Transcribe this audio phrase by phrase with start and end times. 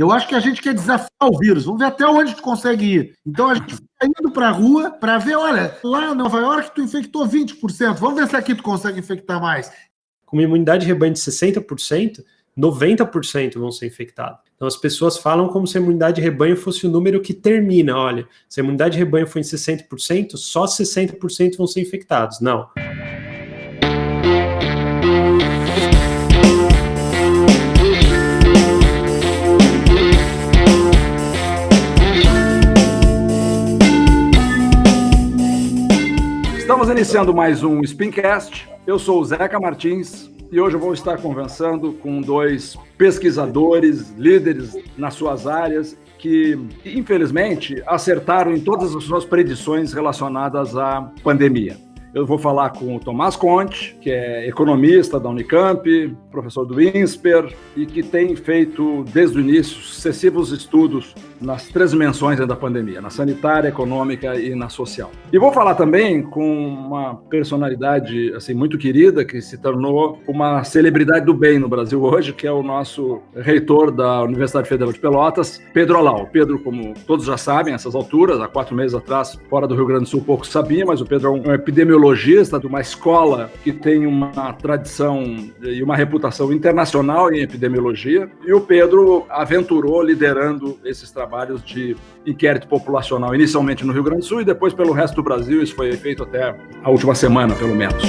[0.00, 1.66] Eu acho que a gente quer desafiar o vírus.
[1.66, 3.14] Vamos ver até onde gente consegue ir.
[3.26, 6.74] Então a gente está indo para a rua para ver, olha, lá em Nova York
[6.74, 7.96] tu infectou 20%.
[7.96, 9.70] Vamos ver se aqui tu consegue infectar mais.
[10.24, 12.24] Com uma imunidade de rebanho de 60%,
[12.58, 14.40] 90% vão ser infectados.
[14.56, 17.94] Então as pessoas falam como se a imunidade de rebanho fosse o número que termina.
[17.94, 22.40] Olha, se a imunidade de rebanho for em 60%, só 60% vão ser infectados.
[22.40, 22.70] Não.
[36.90, 38.68] Iniciando mais um Spincast.
[38.84, 44.76] Eu sou o Zeca Martins e hoje eu vou estar conversando com dois pesquisadores, líderes
[44.98, 51.76] nas suas áreas que, infelizmente, acertaram em todas as suas predições relacionadas à pandemia.
[52.12, 57.54] Eu vou falar com o Tomás Conte, que é economista da Unicamp, professor do INSPER
[57.76, 63.10] e que tem feito desde o início sucessivos estudos nas três dimensões da pandemia, na
[63.10, 65.10] sanitária, econômica e na social.
[65.32, 71.24] E vou falar também com uma personalidade assim muito querida que se tornou uma celebridade
[71.24, 75.60] do bem no Brasil hoje, que é o nosso reitor da Universidade Federal de Pelotas,
[75.72, 76.26] Pedro Alau.
[76.26, 80.04] Pedro, como todos já sabem, essas alturas, há quatro meses atrás, fora do Rio Grande
[80.04, 84.06] do Sul, pouco sabia, mas o Pedro é um epidemiologista de uma escola que tem
[84.06, 85.22] uma tradição
[85.62, 88.30] e uma reputação internacional em epidemiologia.
[88.44, 94.22] E o Pedro aventurou liderando esses trabalhos trabalhos de inquérito populacional, inicialmente no Rio Grande
[94.22, 95.62] do Sul e depois pelo resto do Brasil.
[95.62, 98.02] Isso foi feito até a última semana, pelo menos.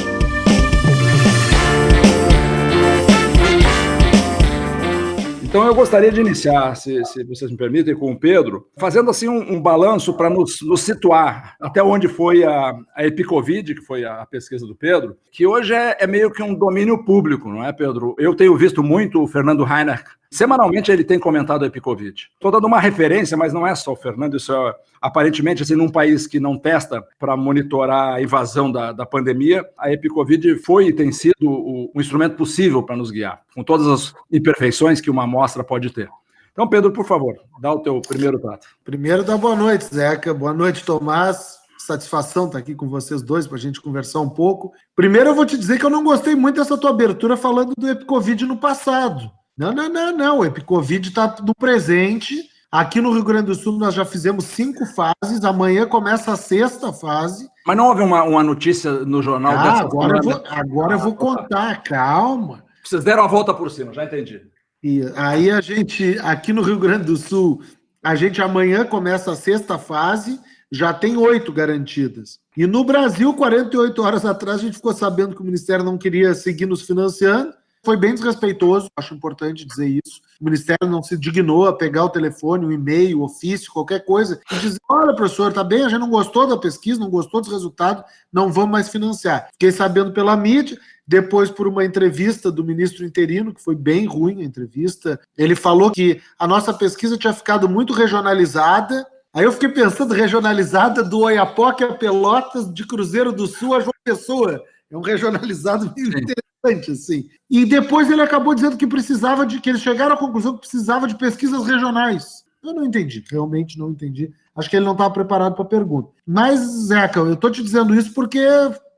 [5.44, 9.28] Então eu gostaria de iniciar, se, se, vocês me permitem, com o Pedro, fazendo assim
[9.28, 14.06] um, um balanço para nos, nos, situar até onde foi a, a Epicovid, que foi
[14.06, 17.74] a, pesquisa do Pedro, que hoje é, é, meio que um domínio público, não é,
[17.74, 18.16] Pedro?
[18.18, 20.02] Eu tenho visto muito o Fernando Heiner
[20.34, 22.30] Semanalmente ele tem comentado a Epicovid.
[22.34, 25.90] Estou dando uma referência, mas não é só o Fernando, isso é aparentemente assim, num
[25.90, 30.94] país que não testa para monitorar a invasão da, da pandemia, a Epicovid foi e
[30.94, 35.24] tem sido o, o instrumento possível para nos guiar, com todas as imperfeições que uma
[35.24, 36.10] amostra pode ter.
[36.54, 38.68] Então, Pedro, por favor, dá o teu primeiro trato.
[38.86, 40.34] Primeiro, dá boa noite, Zeca.
[40.34, 41.60] Boa noite, Tomás.
[41.78, 44.72] Satisfação estar aqui com vocês dois para a gente conversar um pouco.
[44.96, 47.90] Primeiro, eu vou te dizer que eu não gostei muito dessa tua abertura falando do
[47.90, 49.32] Epicovid no passado.
[49.58, 50.40] Não, não, não, não.
[50.40, 52.50] O Epicovid está no presente.
[52.72, 55.44] Aqui no Rio Grande do Sul nós já fizemos cinco fases.
[55.44, 57.50] Amanhã começa a sexta fase.
[57.66, 61.00] Mas não houve uma, uma notícia no jornal ah, dessa agora eu vou, agora eu
[61.00, 62.64] vou contar, calma.
[62.84, 64.42] Vocês deram a volta por cima, já entendi.
[64.82, 67.62] E aí a gente, aqui no Rio Grande do Sul,
[68.02, 70.40] a gente amanhã começa a sexta fase,
[70.72, 72.40] já tem oito garantidas.
[72.58, 76.34] E no Brasil, 48 horas atrás, a gente ficou sabendo que o Ministério não queria
[76.34, 77.54] seguir nos financiando
[77.84, 80.22] foi bem desrespeitoso, acho importante dizer isso.
[80.40, 84.40] O Ministério não se dignou a pegar o telefone, o e-mail, o ofício, qualquer coisa,
[84.52, 87.52] e dizer: olha, professor, tá bem, a gente não gostou da pesquisa, não gostou dos
[87.52, 89.50] resultados, não vamos mais financiar.
[89.54, 90.78] Fiquei sabendo pela mídia,
[91.08, 95.20] depois por uma entrevista do ministro interino, que foi bem ruim a entrevista.
[95.38, 99.06] Ele falou que a nossa pesquisa tinha ficado muito regionalizada.
[99.34, 103.92] Aí eu fiquei pensando, regionalizada do Oiapoque a Pelotas, de Cruzeiro do Sul a João
[104.04, 104.62] Pessoa.
[104.92, 107.30] É um regionalizado meio interessante assim.
[107.50, 111.08] E depois ele acabou dizendo que precisava de que eles chegaram à conclusão que precisava
[111.08, 112.44] de pesquisas regionais.
[112.62, 114.32] Eu não entendi, realmente não entendi.
[114.56, 116.12] Acho que ele não estava preparado para a pergunta.
[116.28, 118.40] Mas, Zeca, eu estou te dizendo isso porque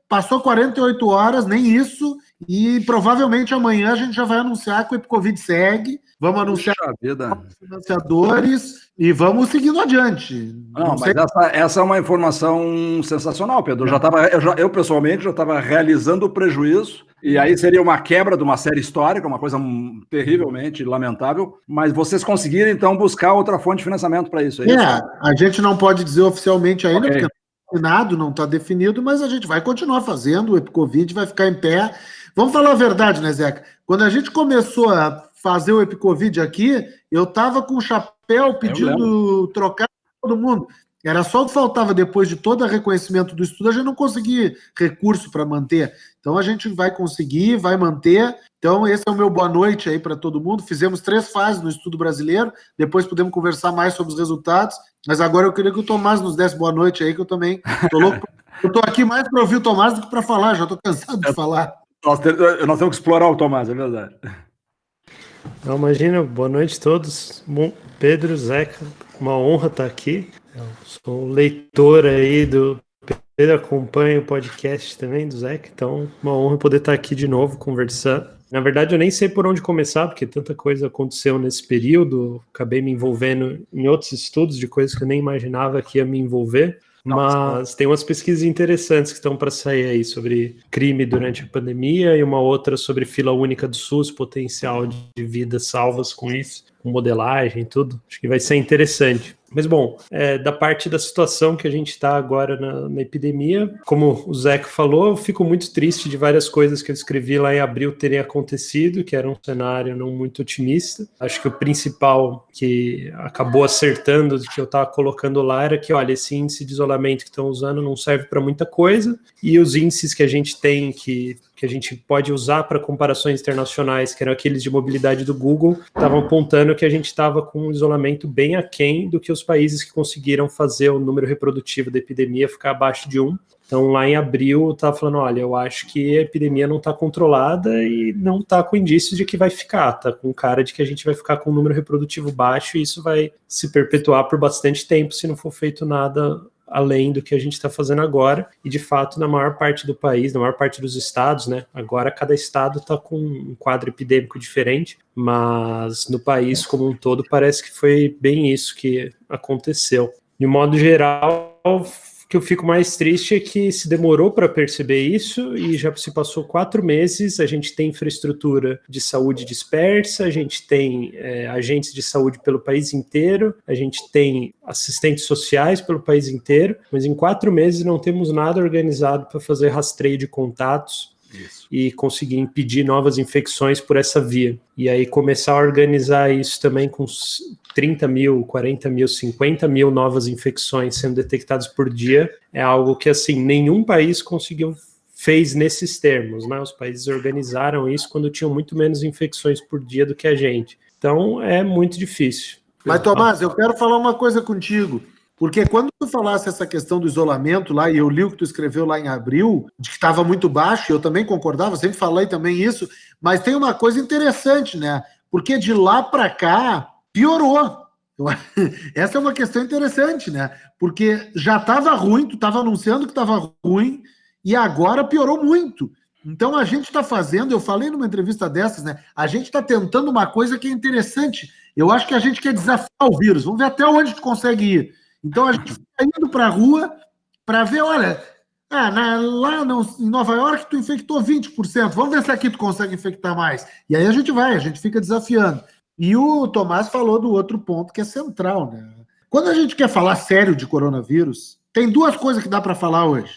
[0.08, 4.98] passou 48 horas, nem isso, e provavelmente amanhã a gente já vai anunciar que o
[4.98, 10.54] Epicovid segue, vamos anunciar os financiadores e vamos seguindo adiante.
[10.72, 13.84] Não, Não mas essa, essa, é uma informação sensacional, Pedro.
[13.84, 17.82] Eu, já tava, eu, já, eu pessoalmente já estava realizando o prejuízo, e aí seria
[17.82, 19.60] uma quebra de uma série histórica, uma coisa
[20.08, 24.74] terrivelmente lamentável, mas vocês conseguiram então buscar outra fonte de financiamento para isso, é, é
[24.74, 25.04] isso?
[25.20, 27.20] a gente não pode dizer oficialmente ainda, okay.
[27.20, 27.34] porque
[27.70, 31.54] assinado, não está definido, mas a gente vai continuar fazendo, o Epicovid vai ficar em
[31.54, 31.92] pé.
[32.34, 33.62] Vamos falar a verdade, né, Zeca?
[33.86, 36.82] Quando a gente começou a fazer o Epicovid aqui,
[37.12, 39.86] eu estava com o chapéu pedindo trocar
[40.22, 40.66] todo mundo.
[41.04, 43.94] Era só o que faltava depois de todo o reconhecimento do estudo, a gente não
[43.94, 45.92] conseguir recurso para manter.
[46.18, 48.34] Então a gente vai conseguir, vai manter.
[48.58, 50.62] Então esse é o meu boa noite aí para todo mundo.
[50.62, 54.74] Fizemos três fases no estudo brasileiro, depois podemos conversar mais sobre os resultados.
[55.06, 57.60] Mas agora eu queria que o Tomás nos desse boa noite aí, que eu também
[57.90, 58.26] tô louco.
[58.64, 61.20] eu tô aqui mais para ouvir o Tomás do que para falar, já tô cansado
[61.20, 61.70] de falar.
[62.02, 62.18] Nós,
[62.66, 64.14] nós temos que explorar o Tomás, é verdade.
[65.64, 67.42] Imagina, boa noite a todos.
[67.46, 68.84] Bom, Pedro, Zeca,
[69.20, 70.28] uma honra estar aqui.
[70.54, 72.80] Eu sou leitor aí do
[73.36, 77.58] Pedro, acompanho o podcast também do Zeca, então uma honra poder estar aqui de novo
[77.58, 78.28] conversando.
[78.50, 82.40] Na verdade, eu nem sei por onde começar, porque tanta coisa aconteceu nesse período.
[82.54, 86.18] Acabei me envolvendo em outros estudos de coisas que eu nem imaginava que ia me
[86.18, 86.78] envolver.
[87.04, 92.16] Mas tem umas pesquisas interessantes que estão para sair aí sobre crime durante a pandemia
[92.16, 96.90] e uma outra sobre fila única do SUS, potencial de vidas salvas com isso, com
[96.90, 98.00] modelagem e tudo.
[98.08, 99.36] Acho que vai ser interessante.
[99.54, 103.72] Mas, bom, é, da parte da situação que a gente está agora na, na, epidemia,
[103.84, 107.54] como o Zeca falou, eu fico muito triste de várias coisas que eu escrevi lá
[107.54, 111.06] em abril terem acontecido, que era um cenário não muito otimista.
[111.20, 116.12] Acho que o principal que acabou acertando que eu estava colocando lá era que, olha,
[116.12, 120.14] esse índice de isolamento que estão usando não serve para muita coisa, e os índices
[120.14, 124.32] que a gente tem que que a gente pode usar para comparações internacionais, que eram
[124.32, 128.54] aqueles de mobilidade do Google, estavam apontando que a gente estava com um isolamento bem
[128.54, 133.08] aquém do que os países que conseguiram fazer o número reprodutivo da epidemia ficar abaixo
[133.08, 133.38] de um.
[133.66, 137.82] Então, lá em abril, estava falando: olha, eu acho que a epidemia não está controlada
[137.82, 140.84] e não está com indícios de que vai ficar, está com cara de que a
[140.84, 144.86] gente vai ficar com um número reprodutivo baixo e isso vai se perpetuar por bastante
[144.86, 148.48] tempo se não for feito nada além do que a gente está fazendo agora.
[148.64, 151.66] E de fato, na maior parte do país, na maior parte dos estados, né?
[151.72, 157.24] Agora cada estado está com um quadro epidêmico diferente, mas no país como um todo
[157.28, 160.12] parece que foi bem isso que aconteceu.
[160.38, 161.60] De modo geral,
[162.34, 166.12] que eu fico mais triste é que se demorou para perceber isso e já se
[166.12, 167.38] passou quatro meses.
[167.38, 172.58] A gente tem infraestrutura de saúde dispersa, a gente tem é, agentes de saúde pelo
[172.58, 178.00] país inteiro, a gente tem assistentes sociais pelo país inteiro, mas em quatro meses não
[178.00, 181.66] temos nada organizado para fazer rastreio de contatos isso.
[181.70, 184.58] e conseguir impedir novas infecções por essa via.
[184.76, 187.04] E aí começar a organizar isso também com
[187.74, 193.08] 30 mil, 40 mil, 50 mil novas infecções sendo detectadas por dia é algo que
[193.08, 194.74] assim nenhum país conseguiu
[195.14, 196.60] fez nesses termos, né?
[196.60, 200.78] Os países organizaram isso quando tinham muito menos infecções por dia do que a gente.
[200.98, 202.58] Então é muito difícil.
[202.84, 205.00] Mas Tomás, eu quero falar uma coisa contigo.
[205.36, 208.44] Porque quando tu falasse essa questão do isolamento lá, e eu li o que tu
[208.44, 212.62] escreveu lá em abril, de que estava muito baixo, eu também concordava, sempre falei também
[212.62, 212.88] isso,
[213.20, 215.02] mas tem uma coisa interessante, né?
[215.30, 217.84] Porque de lá para cá piorou.
[218.94, 220.50] Essa é uma questão interessante, né?
[220.78, 224.02] Porque já estava ruim, tu estava anunciando que estava ruim,
[224.44, 225.90] e agora piorou muito.
[226.24, 229.02] Então a gente está fazendo, eu falei numa entrevista dessas, né?
[229.16, 231.50] A gente está tentando uma coisa que é interessante.
[231.76, 233.44] Eu acho que a gente quer desafiar o vírus.
[233.44, 235.03] Vamos ver até onde tu consegue ir.
[235.24, 236.94] Então a gente fica indo para a rua
[237.46, 238.22] para ver, olha,
[238.70, 242.58] ah, na, lá no, em Nova York tu infectou 20%, vamos ver se aqui tu
[242.58, 243.66] consegue infectar mais.
[243.88, 245.62] E aí a gente vai, a gente fica desafiando.
[245.98, 248.94] E o Tomás falou do outro ponto que é central, né?
[249.30, 253.04] Quando a gente quer falar sério de coronavírus, tem duas coisas que dá para falar
[253.06, 253.32] hoje: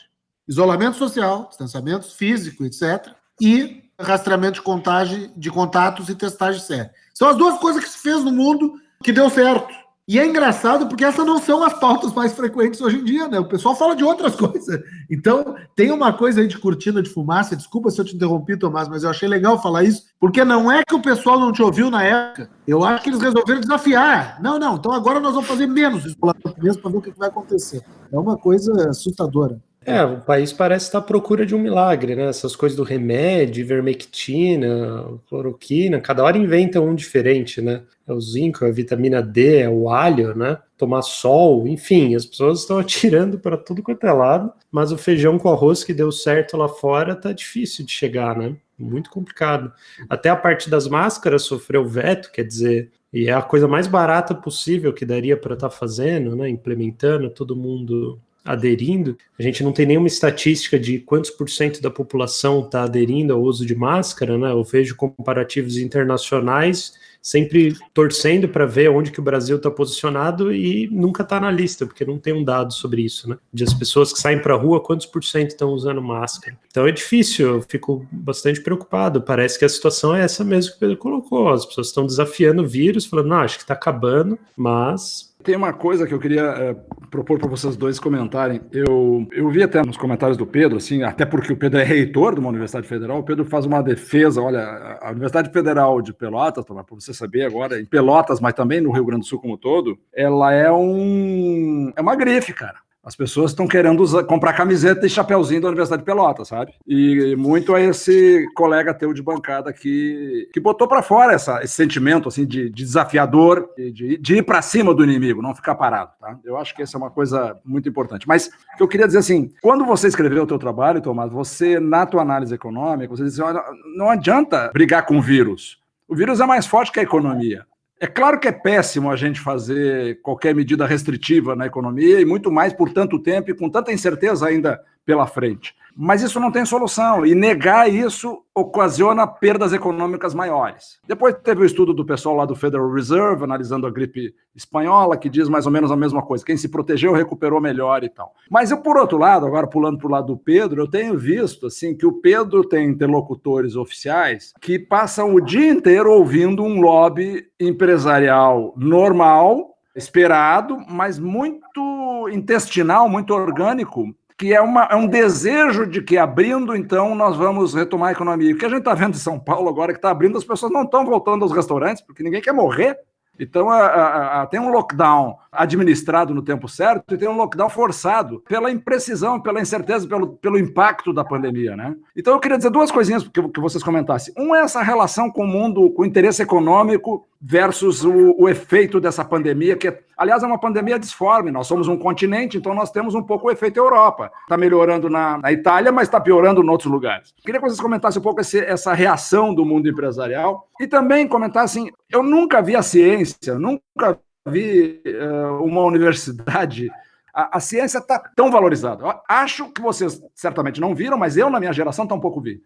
[0.47, 6.91] isolamento social, distanciamento físico, etc., e rastreamento de contagem de contatos e testagem séria.
[7.13, 8.73] São as duas coisas que se fez no mundo
[9.03, 9.73] que deu certo.
[10.09, 13.39] E é engraçado porque essas não são as pautas mais frequentes hoje em dia, né?
[13.39, 14.81] O pessoal fala de outras coisas.
[15.12, 17.57] Então, tem uma coisa aí de cortina de fumaça.
[17.57, 20.81] Desculpa se eu te interrompi, Tomás, mas eu achei legal falar isso, porque não é
[20.86, 22.50] que o pessoal não te ouviu na época.
[22.65, 24.42] Eu acho que eles resolveram desafiar.
[24.42, 27.27] Não, não, então agora nós vamos fazer menos isolamento mesmo para ver o que vai
[27.27, 27.83] acontecer.
[28.09, 29.59] É uma coisa assustadora.
[29.87, 32.25] É, o país parece estar à procura de um milagre, né?
[32.25, 37.83] Essas coisas do remédio, ivermectina, cloroquina, cada hora inventa um diferente, né?
[38.05, 40.57] É o zinco, é a vitamina D, é o alho, né?
[40.77, 45.39] Tomar sol, enfim, as pessoas estão atirando para tudo quanto é lado, mas o feijão
[45.39, 48.57] com arroz que deu certo lá fora tá difícil de chegar, né?
[48.77, 49.71] Muito complicado.
[50.09, 54.35] Até a parte das máscaras sofreu veto, quer dizer, e é a coisa mais barata
[54.35, 56.49] possível que daria para estar tá fazendo, né?
[56.49, 61.92] Implementando, todo mundo aderindo, a gente não tem nenhuma estatística de quantos por cento da
[61.92, 64.51] população está aderindo ao uso de máscara, né?
[64.51, 70.87] Eu vejo comparativos internacionais sempre torcendo para ver onde que o Brasil está posicionado e
[70.89, 73.37] nunca está na lista, porque não tem um dado sobre isso, né?
[73.54, 76.57] De as pessoas que saem para a rua, quantos por cento estão usando máscara.
[76.71, 79.21] Então é difícil, eu fico bastante preocupado.
[79.21, 81.49] Parece que a situação é essa mesmo que o Pedro colocou.
[81.49, 85.71] As pessoas estão desafiando o vírus, falando, não, acho que está acabando, mas tem uma
[85.71, 86.73] coisa que eu queria é,
[87.09, 88.59] propor para vocês dois comentarem.
[88.69, 92.33] Eu, eu vi até nos comentários do Pedro, assim, até porque o Pedro é reitor
[92.33, 94.42] de uma universidade federal, o Pedro faz uma defesa.
[94.42, 98.92] Olha, a Universidade Federal de Pelotas, para você saber agora, em Pelotas, mas também no
[98.92, 102.80] Rio Grande do Sul como todo, ela é um é uma grife, cara.
[103.07, 106.73] As pessoas estão querendo usar, comprar camiseta e chapéuzinho da Universidade de Pelotas, sabe?
[106.85, 111.73] E muito a esse colega teu de bancada que, que botou para fora essa, esse
[111.73, 116.11] sentimento assim de, de desafiador, de, de ir para cima do inimigo, não ficar parado,
[116.19, 116.37] tá?
[116.44, 118.28] Eu acho que essa é uma coisa muito importante.
[118.28, 122.06] Mas que eu queria dizer assim, quando você escreveu o teu trabalho, Tomás, você, na
[122.06, 123.64] tua análise econômica, você disse, olha,
[123.95, 125.80] não adianta brigar com o vírus.
[126.09, 127.66] O vírus é mais forte que a economia.
[127.99, 132.51] É claro que é péssimo a gente fazer qualquer medida restritiva na economia e muito
[132.51, 135.73] mais por tanto tempo e com tanta incerteza ainda pela frente.
[135.95, 140.99] Mas isso não tem solução e negar isso ocasiona perdas econômicas maiores.
[141.07, 145.30] Depois teve o estudo do pessoal lá do Federal Reserve analisando a gripe espanhola que
[145.30, 146.45] diz mais ou menos a mesma coisa.
[146.45, 148.33] Quem se protegeu recuperou melhor e tal.
[148.52, 151.66] Mas eu por outro lado, agora pulando para o lado do Pedro, eu tenho visto
[151.66, 157.47] assim que o Pedro tem interlocutores oficiais que passam o dia inteiro ouvindo um lobby
[157.59, 166.01] empresarial normal, esperado, mas muito intestinal, muito orgânico que é, uma, é um desejo de
[166.01, 168.53] que abrindo, então, nós vamos retomar a economia.
[168.53, 170.71] O que a gente está vendo em São Paulo agora, que está abrindo, as pessoas
[170.71, 172.99] não estão voltando aos restaurantes, porque ninguém quer morrer.
[173.39, 177.69] Então, a, a, a, tem um lockdown administrado no tempo certo e tem um lockdown
[177.69, 181.95] forçado pela imprecisão, pela incerteza, pelo, pelo impacto da pandemia, né?
[182.15, 184.33] Então, eu queria dizer duas coisinhas que, que vocês comentassem.
[184.37, 188.99] Um é essa relação com o mundo, com o interesse econômico versus o, o, efeito
[188.99, 191.51] dessa pandemia, que, aliás, é uma pandemia disforme.
[191.51, 194.31] Nós somos um continente, então nós temos um pouco o efeito Europa.
[194.41, 197.33] Está melhorando na, na, Itália, mas está piorando em outros lugares.
[197.44, 201.91] Queria que vocês comentassem um pouco esse, essa reação do mundo empresarial e também comentassem.
[202.09, 203.26] Eu nunca vi a ciência,
[203.59, 206.89] nunca vi uh, uma universidade.
[207.33, 209.03] A, a ciência está tão valorizada.
[209.03, 212.61] Eu acho que vocês certamente não viram, mas eu, na minha geração, tampouco vi.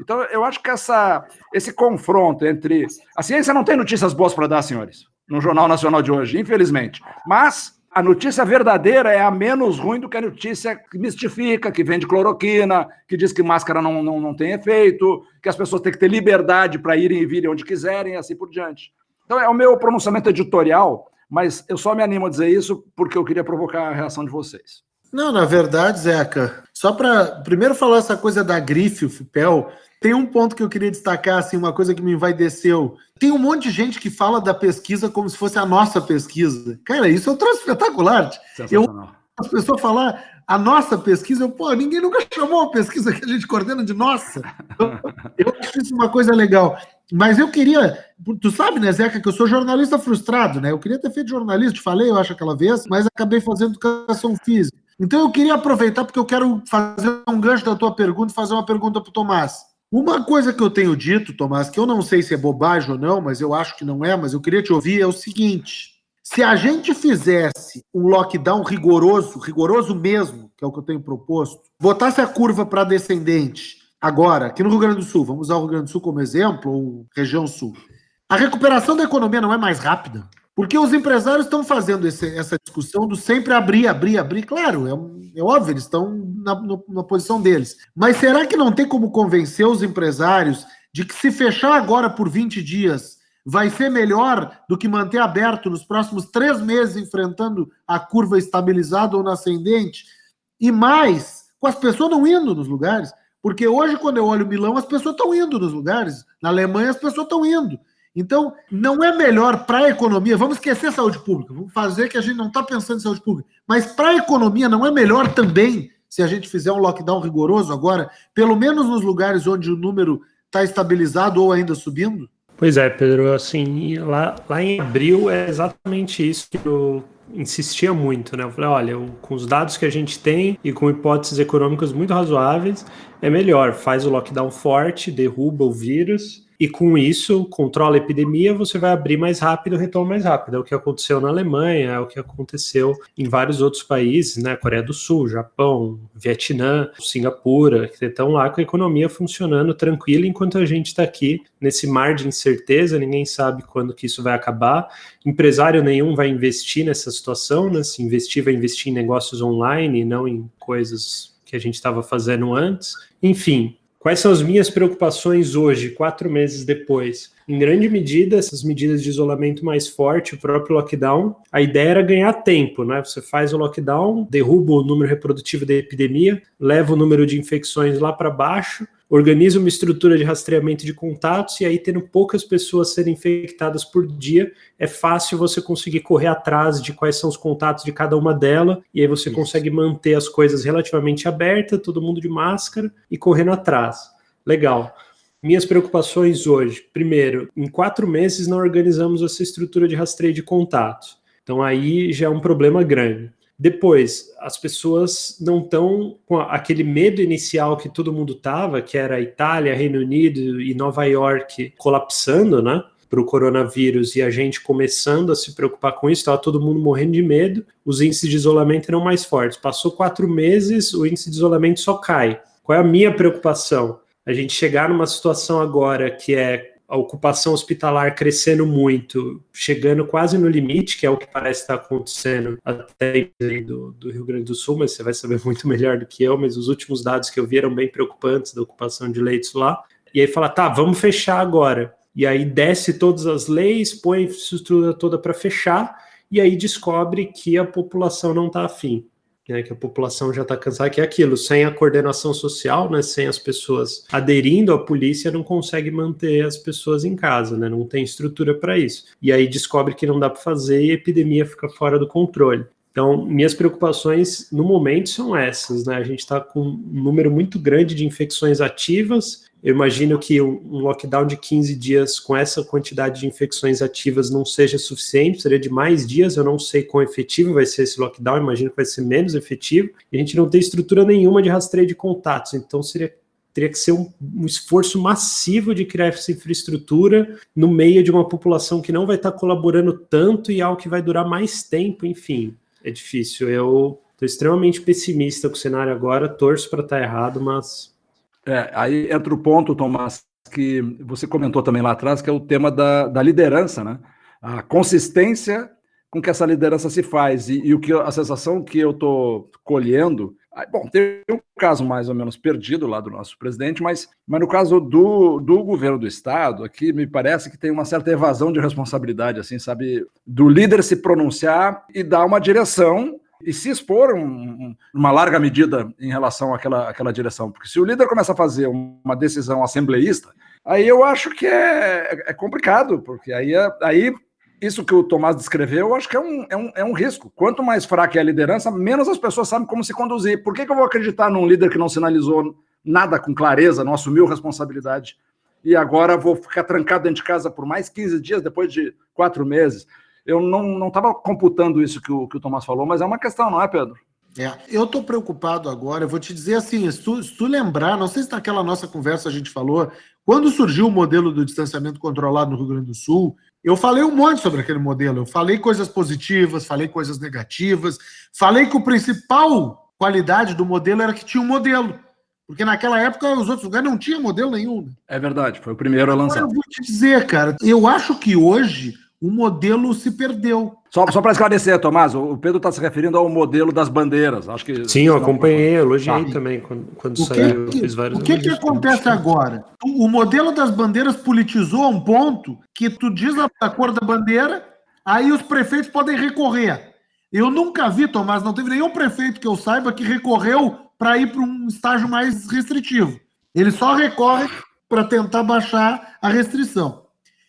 [0.00, 2.86] Então, eu acho que essa, esse confronto entre.
[3.16, 7.02] A ciência não tem notícias boas para dar, senhores, no Jornal Nacional de hoje, infelizmente.
[7.26, 11.82] Mas a notícia verdadeira é a menos ruim do que a notícia que mistifica, que
[11.82, 15.92] vende cloroquina, que diz que máscara não, não, não tem efeito, que as pessoas têm
[15.92, 18.92] que ter liberdade para irem e virem onde quiserem e assim por diante.
[19.26, 23.18] Então, é o meu pronunciamento editorial, mas eu só me animo a dizer isso porque
[23.18, 24.86] eu queria provocar a reação de vocês.
[25.12, 30.14] Não, na verdade, Zeca, só para primeiro falar essa coisa da grife, o FIPEL, tem
[30.14, 32.96] um ponto que eu queria destacar, assim, uma coisa que me envaideceu.
[33.18, 36.78] Tem um monte de gente que fala da pesquisa como se fosse a nossa pesquisa.
[36.84, 38.30] Cara, isso é um troço espetacular.
[38.70, 38.84] Eu,
[39.38, 43.28] as pessoas falar a nossa pesquisa, eu, pô, ninguém nunca chamou a pesquisa que a
[43.28, 44.42] gente coordena de nossa.
[44.78, 46.78] Eu, eu acho isso uma coisa legal.
[47.12, 48.04] Mas eu queria,
[48.40, 50.72] tu sabe, né, Zeca, que eu sou jornalista frustrado, né?
[50.72, 54.34] Eu queria ter feito jornalista, te falei, eu acho, aquela vez, mas acabei fazendo educação
[54.44, 54.76] física.
[54.98, 58.54] Então eu queria aproveitar, porque eu quero fazer um gancho da tua pergunta e fazer
[58.54, 59.60] uma pergunta para o Tomás.
[59.92, 62.98] Uma coisa que eu tenho dito, Tomás, que eu não sei se é bobagem ou
[62.98, 65.90] não, mas eu acho que não é, mas eu queria te ouvir, é o seguinte:
[66.24, 71.00] se a gente fizesse um lockdown rigoroso, rigoroso mesmo, que é o que eu tenho
[71.00, 75.56] proposto, botasse a curva para descendente agora, aqui no Rio Grande do Sul, vamos usar
[75.56, 77.74] o Rio Grande do Sul como exemplo, ou região sul,
[78.28, 80.28] a recuperação da economia não é mais rápida?
[80.54, 84.42] Porque os empresários estão fazendo esse, essa discussão do sempre abrir, abrir, abrir.
[84.42, 87.76] Claro, é, é óbvio, eles estão na, na posição deles.
[87.94, 92.28] Mas será que não tem como convencer os empresários de que se fechar agora por
[92.28, 98.00] 20 dias vai ser melhor do que manter aberto nos próximos três meses, enfrentando a
[98.00, 100.06] curva estabilizada ou na ascendente?
[100.58, 103.12] E mais, com as pessoas não indo nos lugares.
[103.46, 106.24] Porque hoje, quando eu olho Milão, as pessoas estão indo nos lugares.
[106.42, 107.78] Na Alemanha, as pessoas estão indo.
[108.12, 112.20] Então, não é melhor para a economia, vamos esquecer saúde pública, vamos fazer que a
[112.20, 115.92] gente não está pensando em saúde pública, mas para a economia não é melhor também,
[116.10, 120.22] se a gente fizer um lockdown rigoroso agora, pelo menos nos lugares onde o número
[120.46, 122.28] está estabilizado ou ainda subindo?
[122.56, 128.36] Pois é, Pedro, assim, lá, lá em abril é exatamente isso que eu insistia muito,
[128.36, 128.44] né?
[128.44, 132.14] Eu falei, olha, com os dados que a gente tem e com hipóteses econômicas muito
[132.14, 132.86] razoáveis,
[133.20, 138.54] é melhor, faz o lockdown forte, derruba o vírus e com isso, controla a epidemia,
[138.54, 140.56] você vai abrir mais rápido, retoma mais rápido.
[140.56, 144.56] É o que aconteceu na Alemanha, é o que aconteceu em vários outros países, né?
[144.56, 150.58] Coreia do Sul, Japão, Vietnã, Singapura, que estão lá com a economia funcionando tranquila, enquanto
[150.58, 154.88] a gente está aqui nesse mar de incerteza, ninguém sabe quando que isso vai acabar.
[155.24, 157.82] Empresário nenhum vai investir nessa situação, né?
[157.82, 162.54] Se investir, vai investir em negócios online não em coisas que a gente estava fazendo
[162.54, 162.94] antes.
[163.22, 167.32] Enfim, Quais são as minhas preocupações hoje, quatro meses depois?
[167.48, 172.02] Em grande medida, essas medidas de isolamento mais forte, o próprio lockdown, a ideia era
[172.02, 173.02] ganhar tempo, né?
[173.04, 177.98] Você faz o lockdown, derruba o número reprodutivo da epidemia, leva o número de infecções
[177.98, 182.92] lá para baixo, organiza uma estrutura de rastreamento de contatos e aí tendo poucas pessoas
[182.92, 187.84] serem infectadas por dia, é fácil você conseguir correr atrás de quais são os contatos
[187.84, 189.38] de cada uma delas e aí você Isso.
[189.38, 194.10] consegue manter as coisas relativamente abertas, todo mundo de máscara e correndo atrás.
[194.44, 194.94] Legal.
[195.42, 196.84] Minhas preocupações hoje.
[196.92, 201.18] Primeiro, em quatro meses não organizamos essa estrutura de rastreio de contatos.
[201.42, 203.30] Então aí já é um problema grande.
[203.58, 209.20] Depois, as pessoas não estão com aquele medo inicial que todo mundo tava, que era
[209.20, 212.82] Itália, Reino Unido e Nova York colapsando, né?
[213.08, 216.80] Para o coronavírus e a gente começando a se preocupar com isso, estava todo mundo
[216.80, 219.56] morrendo de medo, os índices de isolamento eram mais fortes.
[219.56, 222.40] Passou quatro meses, o índice de isolamento só cai.
[222.62, 224.00] Qual é a minha preocupação?
[224.26, 230.38] A gente chegar numa situação agora que é a ocupação hospitalar crescendo muito, chegando quase
[230.38, 233.30] no limite, que é o que parece estar acontecendo até
[233.64, 236.38] do, do Rio Grande do Sul, mas você vai saber muito melhor do que eu,
[236.38, 239.82] mas os últimos dados que eu vi eram bem preocupantes da ocupação de leitos lá.
[240.14, 241.94] E aí fala, tá, vamos fechar agora.
[242.14, 245.96] E aí desce todas as leis, põe a estrutura toda para fechar,
[246.30, 249.06] e aí descobre que a população não está afim
[249.48, 253.02] né, que a população já está cansada, que é aquilo, sem a coordenação social, né,
[253.02, 257.84] sem as pessoas aderindo à polícia, não consegue manter as pessoas em casa, né, não
[257.86, 259.04] tem estrutura para isso.
[259.20, 262.64] E aí descobre que não dá para fazer e a epidemia fica fora do controle.
[262.96, 265.96] Então, minhas preocupações no momento são essas, né?
[265.96, 270.78] A gente está com um número muito grande de infecções ativas, eu imagino que um
[270.78, 275.68] lockdown de 15 dias com essa quantidade de infecções ativas não seja suficiente, seria de
[275.68, 276.36] mais dias.
[276.36, 279.90] Eu não sei quão efetivo vai ser esse lockdown, imagino que vai ser menos efetivo.
[280.12, 283.12] E a gente não tem estrutura nenhuma de rastreio de contatos, então seria
[283.56, 288.28] teria que ser um, um, esforço massivo de criar essa infraestrutura no meio de uma
[288.28, 292.54] população que não vai estar colaborando tanto e algo que vai durar mais tempo, enfim,
[292.84, 293.48] é difícil.
[293.48, 297.95] Eu estou extremamente pessimista com o cenário agora, torço para estar errado, mas
[298.46, 300.22] é, aí entra o ponto, Tomás,
[300.52, 303.98] que você comentou também lá atrás, que é o tema da, da liderança, né?
[304.40, 305.70] A consistência
[306.10, 309.50] com que essa liderança se faz e, e o que a sensação que eu estou
[309.64, 310.36] colhendo.
[310.72, 314.48] Bom, tem um caso mais ou menos perdido lá do nosso presidente, mas, mas no
[314.48, 318.60] caso do, do governo do estado, aqui me parece que tem uma certa evasão de
[318.60, 324.74] responsabilidade, assim, sabe, do líder se pronunciar e dar uma direção e se expor um,
[324.94, 327.50] uma larga medida em relação àquela, àquela direção.
[327.50, 330.30] Porque se o líder começa a fazer uma decisão assembleísta,
[330.64, 334.14] aí eu acho que é, é complicado, porque aí, é, aí
[334.60, 337.30] isso que o Tomás descreveu, eu acho que é um, é, um, é um risco.
[337.34, 340.42] Quanto mais fraca é a liderança, menos as pessoas sabem como se conduzir.
[340.42, 343.94] Por que, que eu vou acreditar num líder que não sinalizou nada com clareza, não
[343.94, 345.16] assumiu responsabilidade,
[345.64, 349.44] e agora vou ficar trancado dentro de casa por mais 15 dias, depois de quatro
[349.44, 349.86] meses?
[350.26, 353.50] Eu não estava computando isso que o, que o Tomás falou, mas é uma questão,
[353.50, 353.96] não é, Pedro?
[354.38, 357.96] É, eu estou preocupado agora, eu vou te dizer assim, se tu, se tu, lembrar,
[357.96, 359.90] não sei se naquela nossa conversa a gente falou,
[360.26, 363.34] quando surgiu o modelo do distanciamento controlado no Rio Grande do Sul,
[363.64, 367.96] eu falei um monte sobre aquele modelo, eu falei coisas positivas, falei coisas negativas,
[368.36, 371.98] falei que o principal qualidade do modelo era que tinha um modelo,
[372.46, 374.82] porque naquela época os outros lugares não tinham modelo nenhum.
[374.82, 374.92] Né?
[375.08, 376.40] É verdade, foi o primeiro a lançar.
[376.40, 380.74] Agora eu vou te dizer, cara, eu acho que hoje o modelo se perdeu.
[380.90, 384.48] Só, só para esclarecer, Tomás, o Pedro está se referindo ao modelo das bandeiras.
[384.48, 386.32] Acho que Sim, eu acompanhei, elogiei tá.
[386.32, 387.66] também quando, quando o saiu.
[387.66, 389.64] Que, o que, que acontece agora?
[389.84, 394.64] O modelo das bandeiras politizou a um ponto que tu diz a cor da bandeira,
[395.04, 396.94] aí os prefeitos podem recorrer.
[397.32, 401.32] Eu nunca vi, Tomás, não teve nenhum prefeito que eu saiba que recorreu para ir
[401.32, 403.18] para um estágio mais restritivo.
[403.54, 404.48] Ele só recorre
[404.88, 407.05] para tentar baixar a restrição.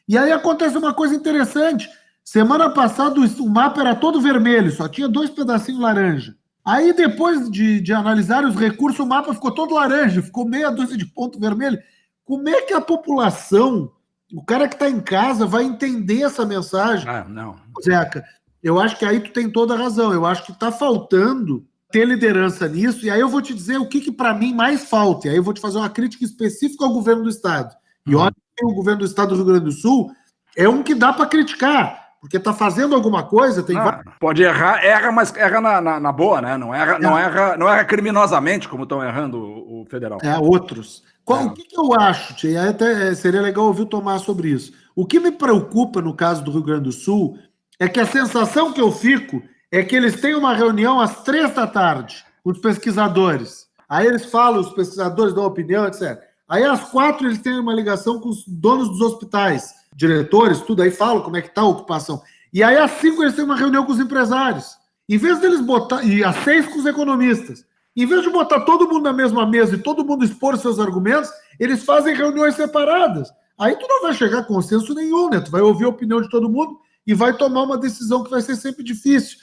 [0.07, 1.89] E aí acontece uma coisa interessante.
[2.23, 6.35] Semana passada o mapa era todo vermelho, só tinha dois pedacinhos laranja.
[6.67, 10.97] Aí, depois de, de analisar os recursos, o mapa ficou todo laranja, ficou meia dúzia
[10.97, 11.79] de ponto vermelho.
[12.25, 13.89] Como é que a população,
[14.33, 17.07] o cara que está em casa, vai entender essa mensagem?
[17.07, 17.55] Ah, não.
[17.81, 18.25] Zeca,
[18.61, 20.11] eu acho que aí tu tem toda a razão.
[20.11, 23.05] Eu acho que está faltando ter liderança nisso.
[23.05, 25.27] E aí eu vou te dizer o que, que para mim mais falta.
[25.27, 27.73] E aí eu vou te fazer uma crítica específica ao governo do Estado.
[28.07, 30.11] E olha o governo do estado do Rio Grande do Sul
[30.55, 33.61] é um que dá para criticar, porque está fazendo alguma coisa.
[33.61, 36.57] Tem ah, Pode errar, erra, mas erra na, na, na boa, né?
[36.57, 36.99] Não erra, é.
[36.99, 40.17] não, erra, não erra criminosamente, como estão errando o, o, federal.
[40.23, 41.03] É, outros.
[41.23, 41.45] Qual, é.
[41.45, 42.69] O que, que, eu acho, Tia?
[42.69, 44.73] Até é, seria legal ouvir o Tomás sobre isso.
[44.95, 47.37] O que me preocupa no caso do Rio Grande do Sul
[47.79, 51.53] é que a sensação que eu fico é que eles têm uma reunião às três
[51.53, 53.67] da tarde os pesquisadores.
[53.89, 56.17] Aí eles falam, os pesquisadores dão opinião, etc.
[56.47, 60.91] Aí às quatro eles têm uma ligação com os donos dos hospitais, diretores, tudo aí
[60.91, 62.21] falam como é que está a ocupação.
[62.53, 64.77] E aí às cinco eles têm uma reunião com os empresários.
[65.09, 66.03] Em vez deles botar.
[66.03, 67.65] E às seis com os economistas.
[67.95, 71.29] Em vez de botar todo mundo na mesma mesa e todo mundo expor seus argumentos,
[71.59, 73.31] eles fazem reuniões separadas.
[73.57, 75.39] Aí tu não vai chegar a consenso nenhum, né?
[75.39, 78.41] Tu vai ouvir a opinião de todo mundo e vai tomar uma decisão que vai
[78.41, 79.39] ser sempre difícil.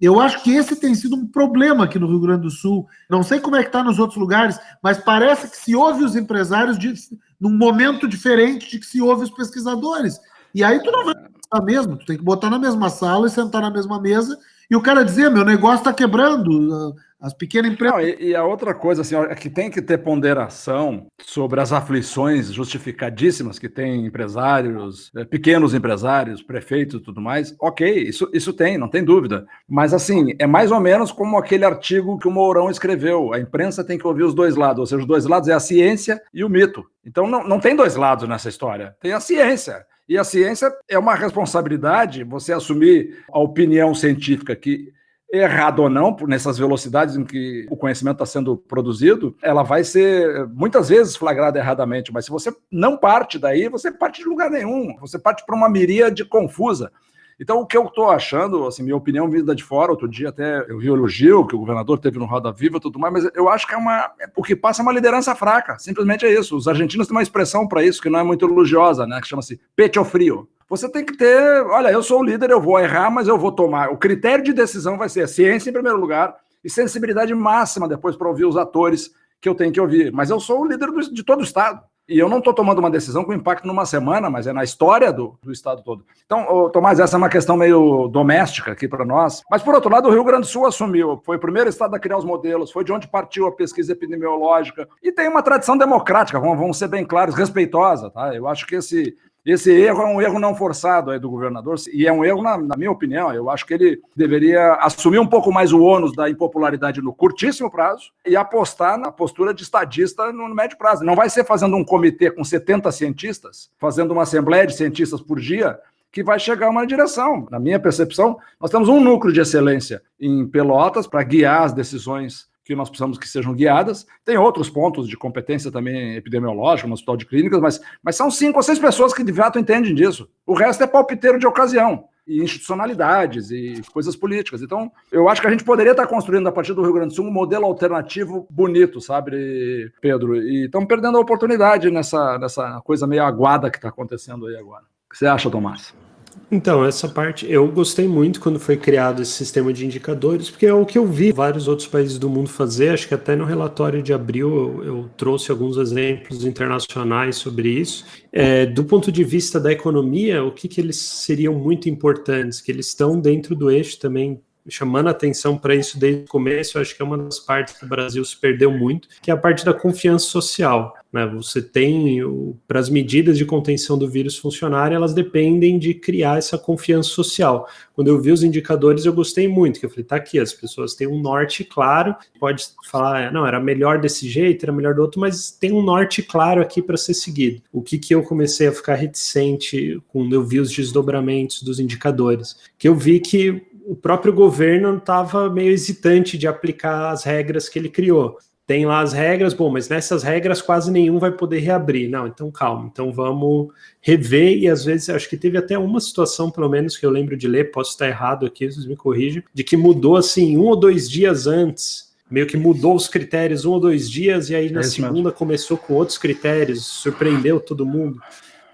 [0.00, 2.86] Eu acho que esse tem sido um problema aqui no Rio Grande do Sul.
[3.08, 6.14] Não sei como é que está nos outros lugares, mas parece que se ouve os
[6.14, 6.92] empresários de,
[7.40, 10.20] num momento diferente de que se ouve os pesquisadores.
[10.54, 13.30] E aí tu não vai pensar mesmo, tu tem que botar na mesma sala e
[13.30, 14.38] sentar na mesma mesa
[14.70, 17.96] e o cara dizer, meu negócio está quebrando, as pequenas empresas.
[17.96, 21.72] Não, e, e, a outra coisa, assim, é que tem que ter ponderação sobre as
[21.72, 27.54] aflições justificadíssimas que tem empresários, é, pequenos empresários, prefeitos e tudo mais.
[27.60, 29.46] Ok, isso, isso tem, não tem dúvida.
[29.68, 33.84] Mas, assim, é mais ou menos como aquele artigo que o Mourão escreveu: a imprensa
[33.84, 36.44] tem que ouvir os dois lados, ou seja, os dois lados é a ciência e
[36.44, 36.84] o mito.
[37.04, 39.86] Então, não, não tem dois lados nessa história, tem a ciência.
[40.08, 44.92] E a ciência é uma responsabilidade você assumir a opinião científica que
[45.32, 50.46] errado ou não, nessas velocidades em que o conhecimento está sendo produzido, ela vai ser
[50.48, 52.12] muitas vezes flagrada erradamente.
[52.12, 54.96] Mas se você não parte daí, você parte de lugar nenhum.
[55.00, 56.92] Você parte para uma miríade confusa.
[57.38, 60.64] Então, o que eu estou achando, assim, minha opinião vinda de fora, outro dia até
[60.70, 63.30] eu vi o elogio que o governador teve no Roda Viva e tudo mais, mas
[63.34, 64.10] eu acho que é uma.
[64.34, 65.78] O que passa é uma liderança fraca.
[65.78, 66.56] Simplesmente é isso.
[66.56, 69.20] Os argentinos têm uma expressão para isso que não é muito elogiosa, né?
[69.20, 70.48] Que chama-se pecho frio.
[70.68, 73.52] Você tem que ter, olha, eu sou o líder, eu vou errar, mas eu vou
[73.52, 73.90] tomar.
[73.90, 78.28] O critério de decisão vai ser ciência em primeiro lugar e sensibilidade máxima depois para
[78.28, 80.10] ouvir os atores que eu tenho que ouvir.
[80.10, 81.80] Mas eu sou o líder do, de todo o Estado.
[82.08, 85.12] E eu não estou tomando uma decisão com impacto numa semana, mas é na história
[85.12, 86.04] do, do Estado todo.
[86.24, 89.42] Então, Tomás, essa é uma questão meio doméstica aqui para nós.
[89.50, 91.20] Mas, por outro lado, o Rio Grande do Sul assumiu.
[91.24, 94.88] Foi o primeiro Estado a criar os modelos, foi de onde partiu a pesquisa epidemiológica.
[95.02, 98.08] E tem uma tradição democrática, vamos, vamos ser bem claros, respeitosa.
[98.10, 98.32] Tá?
[98.34, 99.16] Eu acho que esse,
[99.52, 102.58] esse erro é um erro não forçado aí do governador, e é um erro, na,
[102.58, 103.32] na, minha opinião.
[103.32, 107.70] Eu acho que ele deveria assumir um pouco mais o ônus da impopularidade no curtíssimo
[107.70, 111.04] prazo e apostar na postura de estadista no, médio prazo.
[111.04, 115.38] Não vai ser fazendo um comitê com 70 cientistas, fazendo uma assembleia de cientistas por
[115.38, 115.78] dia,
[116.10, 117.46] que vai chegar uma direção.
[117.48, 122.48] Na minha percepção, nós temos um núcleo de excelência em Pelotas para guiar as decisões
[122.66, 124.06] que nós precisamos que sejam guiadas.
[124.24, 128.58] Tem outros pontos de competência também epidemiológica no hospital de clínicas, mas, mas são cinco
[128.58, 130.28] ou seis pessoas que de fato entendem disso.
[130.44, 134.60] O resto é palpiteiro de ocasião, e institucionalidades e coisas políticas.
[134.60, 137.14] Então, eu acho que a gente poderia estar construindo a partir do Rio Grande do
[137.14, 140.36] Sul um modelo alternativo bonito, sabe, Pedro?
[140.36, 144.82] E estamos perdendo a oportunidade nessa, nessa coisa meio aguada que está acontecendo aí agora.
[145.06, 145.94] O que você acha, Tomás?
[146.50, 150.72] Então, essa parte eu gostei muito quando foi criado esse sistema de indicadores, porque é
[150.72, 152.90] o que eu vi vários outros países do mundo fazer.
[152.90, 158.04] Acho que até no relatório de abril eu, eu trouxe alguns exemplos internacionais sobre isso.
[158.32, 162.60] É, do ponto de vista da economia, o que, que eles seriam muito importantes?
[162.60, 166.94] Que eles estão dentro do eixo também chamando atenção para isso desde o começo, acho
[166.96, 169.64] que é uma das partes que o Brasil se perdeu muito, que é a parte
[169.64, 170.94] da confiança social.
[171.12, 171.26] Né?
[171.26, 172.20] Você tem,
[172.66, 177.68] para as medidas de contenção do vírus funcionarem, elas dependem de criar essa confiança social.
[177.94, 180.94] Quando eu vi os indicadores, eu gostei muito, que eu falei, tá aqui, as pessoas
[180.94, 185.20] têm um norte claro, pode falar, não, era melhor desse jeito, era melhor do outro,
[185.20, 187.62] mas tem um norte claro aqui para ser seguido.
[187.72, 192.56] O que, que eu comecei a ficar reticente quando eu vi os desdobramentos dos indicadores?
[192.78, 197.78] Que eu vi que o próprio governo estava meio hesitante de aplicar as regras que
[197.78, 198.36] ele criou.
[198.66, 202.10] Tem lá as regras, bom, mas nessas regras quase nenhum vai poder reabrir.
[202.10, 203.68] Não, então calma, então vamos
[204.00, 204.58] rever.
[204.58, 207.46] E às vezes, acho que teve até uma situação, pelo menos, que eu lembro de
[207.46, 211.08] ler, posso estar errado aqui, vocês me corrigem, de que mudou assim um ou dois
[211.08, 214.82] dias antes meio que mudou os critérios um ou dois dias, e aí na é
[214.82, 215.32] segunda mesmo.
[215.32, 218.20] começou com outros critérios, surpreendeu todo mundo.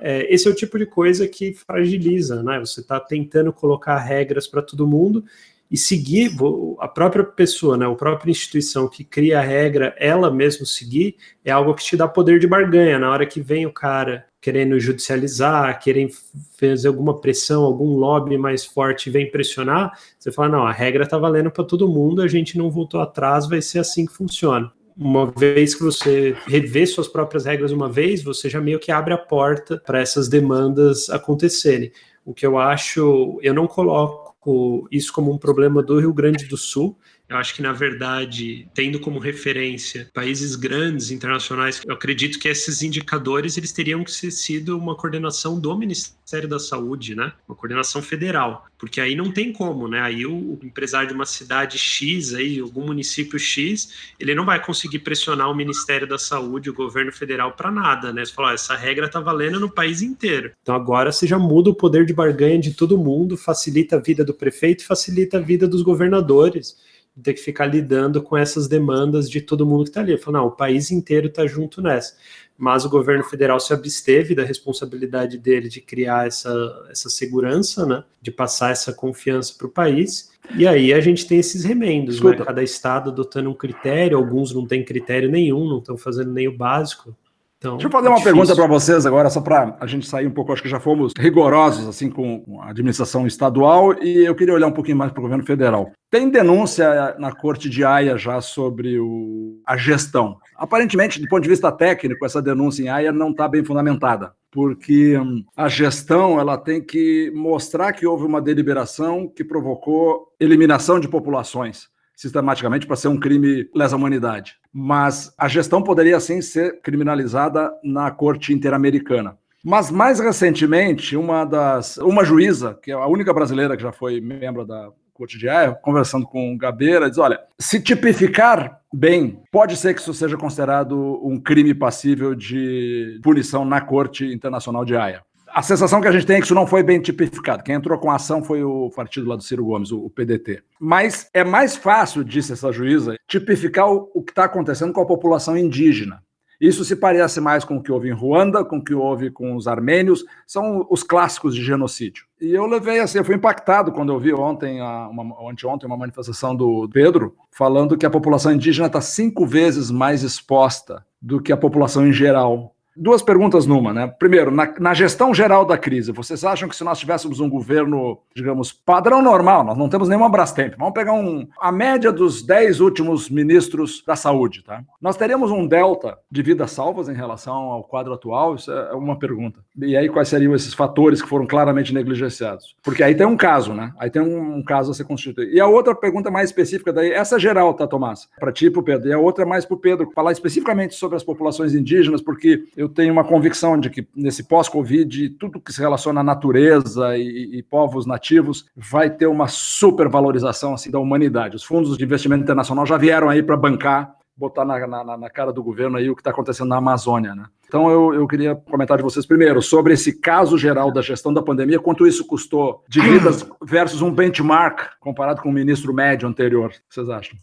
[0.04, 2.58] É, esse é o tipo de coisa que fragiliza, né?
[2.58, 5.24] Você está tentando colocar regras para todo mundo
[5.70, 6.32] e seguir
[6.80, 11.50] a própria pessoa, né, a própria instituição que cria a regra, ela mesmo seguir, é
[11.50, 12.98] algo que te dá poder de barganha.
[12.98, 16.12] Na hora que vem o cara querendo judicializar, querendo
[16.60, 21.16] fazer alguma pressão, algum lobby mais forte vem pressionar, você fala: não, a regra está
[21.16, 25.26] valendo para todo mundo, a gente não voltou atrás, vai ser assim que funciona uma
[25.30, 29.18] vez que você revê suas próprias regras uma vez, você já meio que abre a
[29.18, 31.92] porta para essas demandas acontecerem.
[32.24, 36.56] O que eu acho, eu não coloco isso como um problema do Rio Grande do
[36.56, 36.96] Sul,
[37.32, 42.82] eu acho que, na verdade, tendo como referência países grandes, internacionais, eu acredito que esses
[42.82, 47.32] indicadores eles teriam que ser sido uma coordenação do Ministério da Saúde, né?
[47.48, 50.00] Uma coordenação federal, porque aí não tem como, né?
[50.00, 54.62] Aí o, o empresário de uma cidade X, aí algum município X, ele não vai
[54.62, 58.24] conseguir pressionar o Ministério da Saúde, o governo federal para nada, né?
[58.24, 60.52] Você fala, essa regra tá valendo no país inteiro.
[60.62, 64.24] Então agora você já muda o poder de barganha de todo mundo, facilita a vida
[64.24, 66.76] do prefeito, facilita a vida dos governadores
[67.20, 70.16] ter que ficar lidando com essas demandas de todo mundo que está ali.
[70.16, 72.16] Falar, não, o país inteiro está junto nessa.
[72.56, 78.04] Mas o governo federal se absteve da responsabilidade dele de criar essa, essa segurança, né,
[78.20, 80.30] de passar essa confiança para o país.
[80.56, 82.36] E aí a gente tem esses remendos, né?
[82.36, 86.56] cada estado adotando um critério, alguns não têm critério nenhum, não estão fazendo nem o
[86.56, 87.16] básico.
[87.62, 88.36] Então, Deixa eu fazer uma difícil.
[88.36, 90.52] pergunta para vocês agora, só para a gente sair um pouco.
[90.52, 94.72] Acho que já fomos rigorosos assim com a administração estadual e eu queria olhar um
[94.72, 95.92] pouquinho mais para o governo federal.
[96.10, 100.38] Tem denúncia na Corte de Haia já sobre o, a gestão.
[100.56, 105.16] Aparentemente, do ponto de vista técnico, essa denúncia em Haia não está bem fundamentada, porque
[105.16, 111.06] hum, a gestão ela tem que mostrar que houve uma deliberação que provocou eliminação de
[111.06, 114.56] populações sistematicamente para ser um crime lesa humanidade.
[114.72, 119.36] Mas a gestão poderia sim ser criminalizada na Corte Interamericana.
[119.64, 124.20] Mas mais recentemente, uma das uma juíza, que é a única brasileira que já foi
[124.20, 129.76] membro da Corte de Haia, conversando com o Gabeira, diz: olha, se tipificar bem, pode
[129.76, 135.22] ser que isso seja considerado um crime passível de punição na Corte Internacional de Haia
[135.54, 137.62] a sensação que a gente tem é que isso não foi bem tipificado.
[137.62, 140.62] Quem entrou com a ação foi o partido lá do Ciro Gomes, o, PDT.
[140.80, 145.56] Mas é mais fácil, disse essa juíza, tipificar o, que está acontecendo com a população
[145.56, 146.22] indígena.
[146.60, 149.56] Isso se parece mais com o que houve em Ruanda, com o que houve com
[149.56, 152.24] os armênios, são os clássicos de genocídio.
[152.40, 156.54] E eu levei assim, eu fui impactado quando eu vi ontem, uma, anteontem, uma manifestação
[156.54, 161.56] do Pedro, falando que a população indígena está cinco vezes mais exposta do que a
[161.56, 164.06] população em geral Duas perguntas numa, né?
[164.18, 168.18] Primeiro, na, na, gestão geral da crise, vocês acham que se nós tivéssemos um governo,
[168.34, 172.80] digamos, padrão normal, nós não temos nenhuma Brastemp, vamos pegar um, a média dos dez
[172.80, 174.82] últimos ministros da saúde, tá?
[175.00, 178.56] Nós teríamos um delta de vidas salvas em relação ao quadro atual?
[178.56, 179.60] Isso é uma pergunta.
[179.80, 182.76] E aí, quais seriam esses fatores que foram claramente negligenciados?
[182.82, 183.92] Porque aí tem um caso, né?
[183.98, 185.50] Aí tem um, um caso a ser constituído.
[185.50, 188.28] E a outra pergunta mais específica daí, essa geral, tá, Tomás?
[188.38, 189.08] Para ti e para o Pedro.
[189.08, 192.64] E a outra é mais para o Pedro, falar especificamente sobre as populações indígenas, porque
[192.82, 197.58] eu tenho uma convicção de que nesse pós-Covid, tudo que se relaciona à natureza e,
[197.58, 201.54] e, povos nativos vai ter uma supervalorização assim, da humanidade.
[201.54, 205.52] Os fundos de investimento internacional já vieram aí para bancar, botar na, na, na, cara
[205.52, 207.36] do governo aí o que está acontecendo na Amazônia.
[207.36, 207.44] Né?
[207.68, 211.40] Então eu, eu queria comentar de vocês primeiro sobre esse caso geral da gestão da
[211.40, 216.66] pandemia, quanto isso custou de vidas versus um benchmark comparado com o ministro médio anterior.
[216.66, 217.38] O que vocês acham?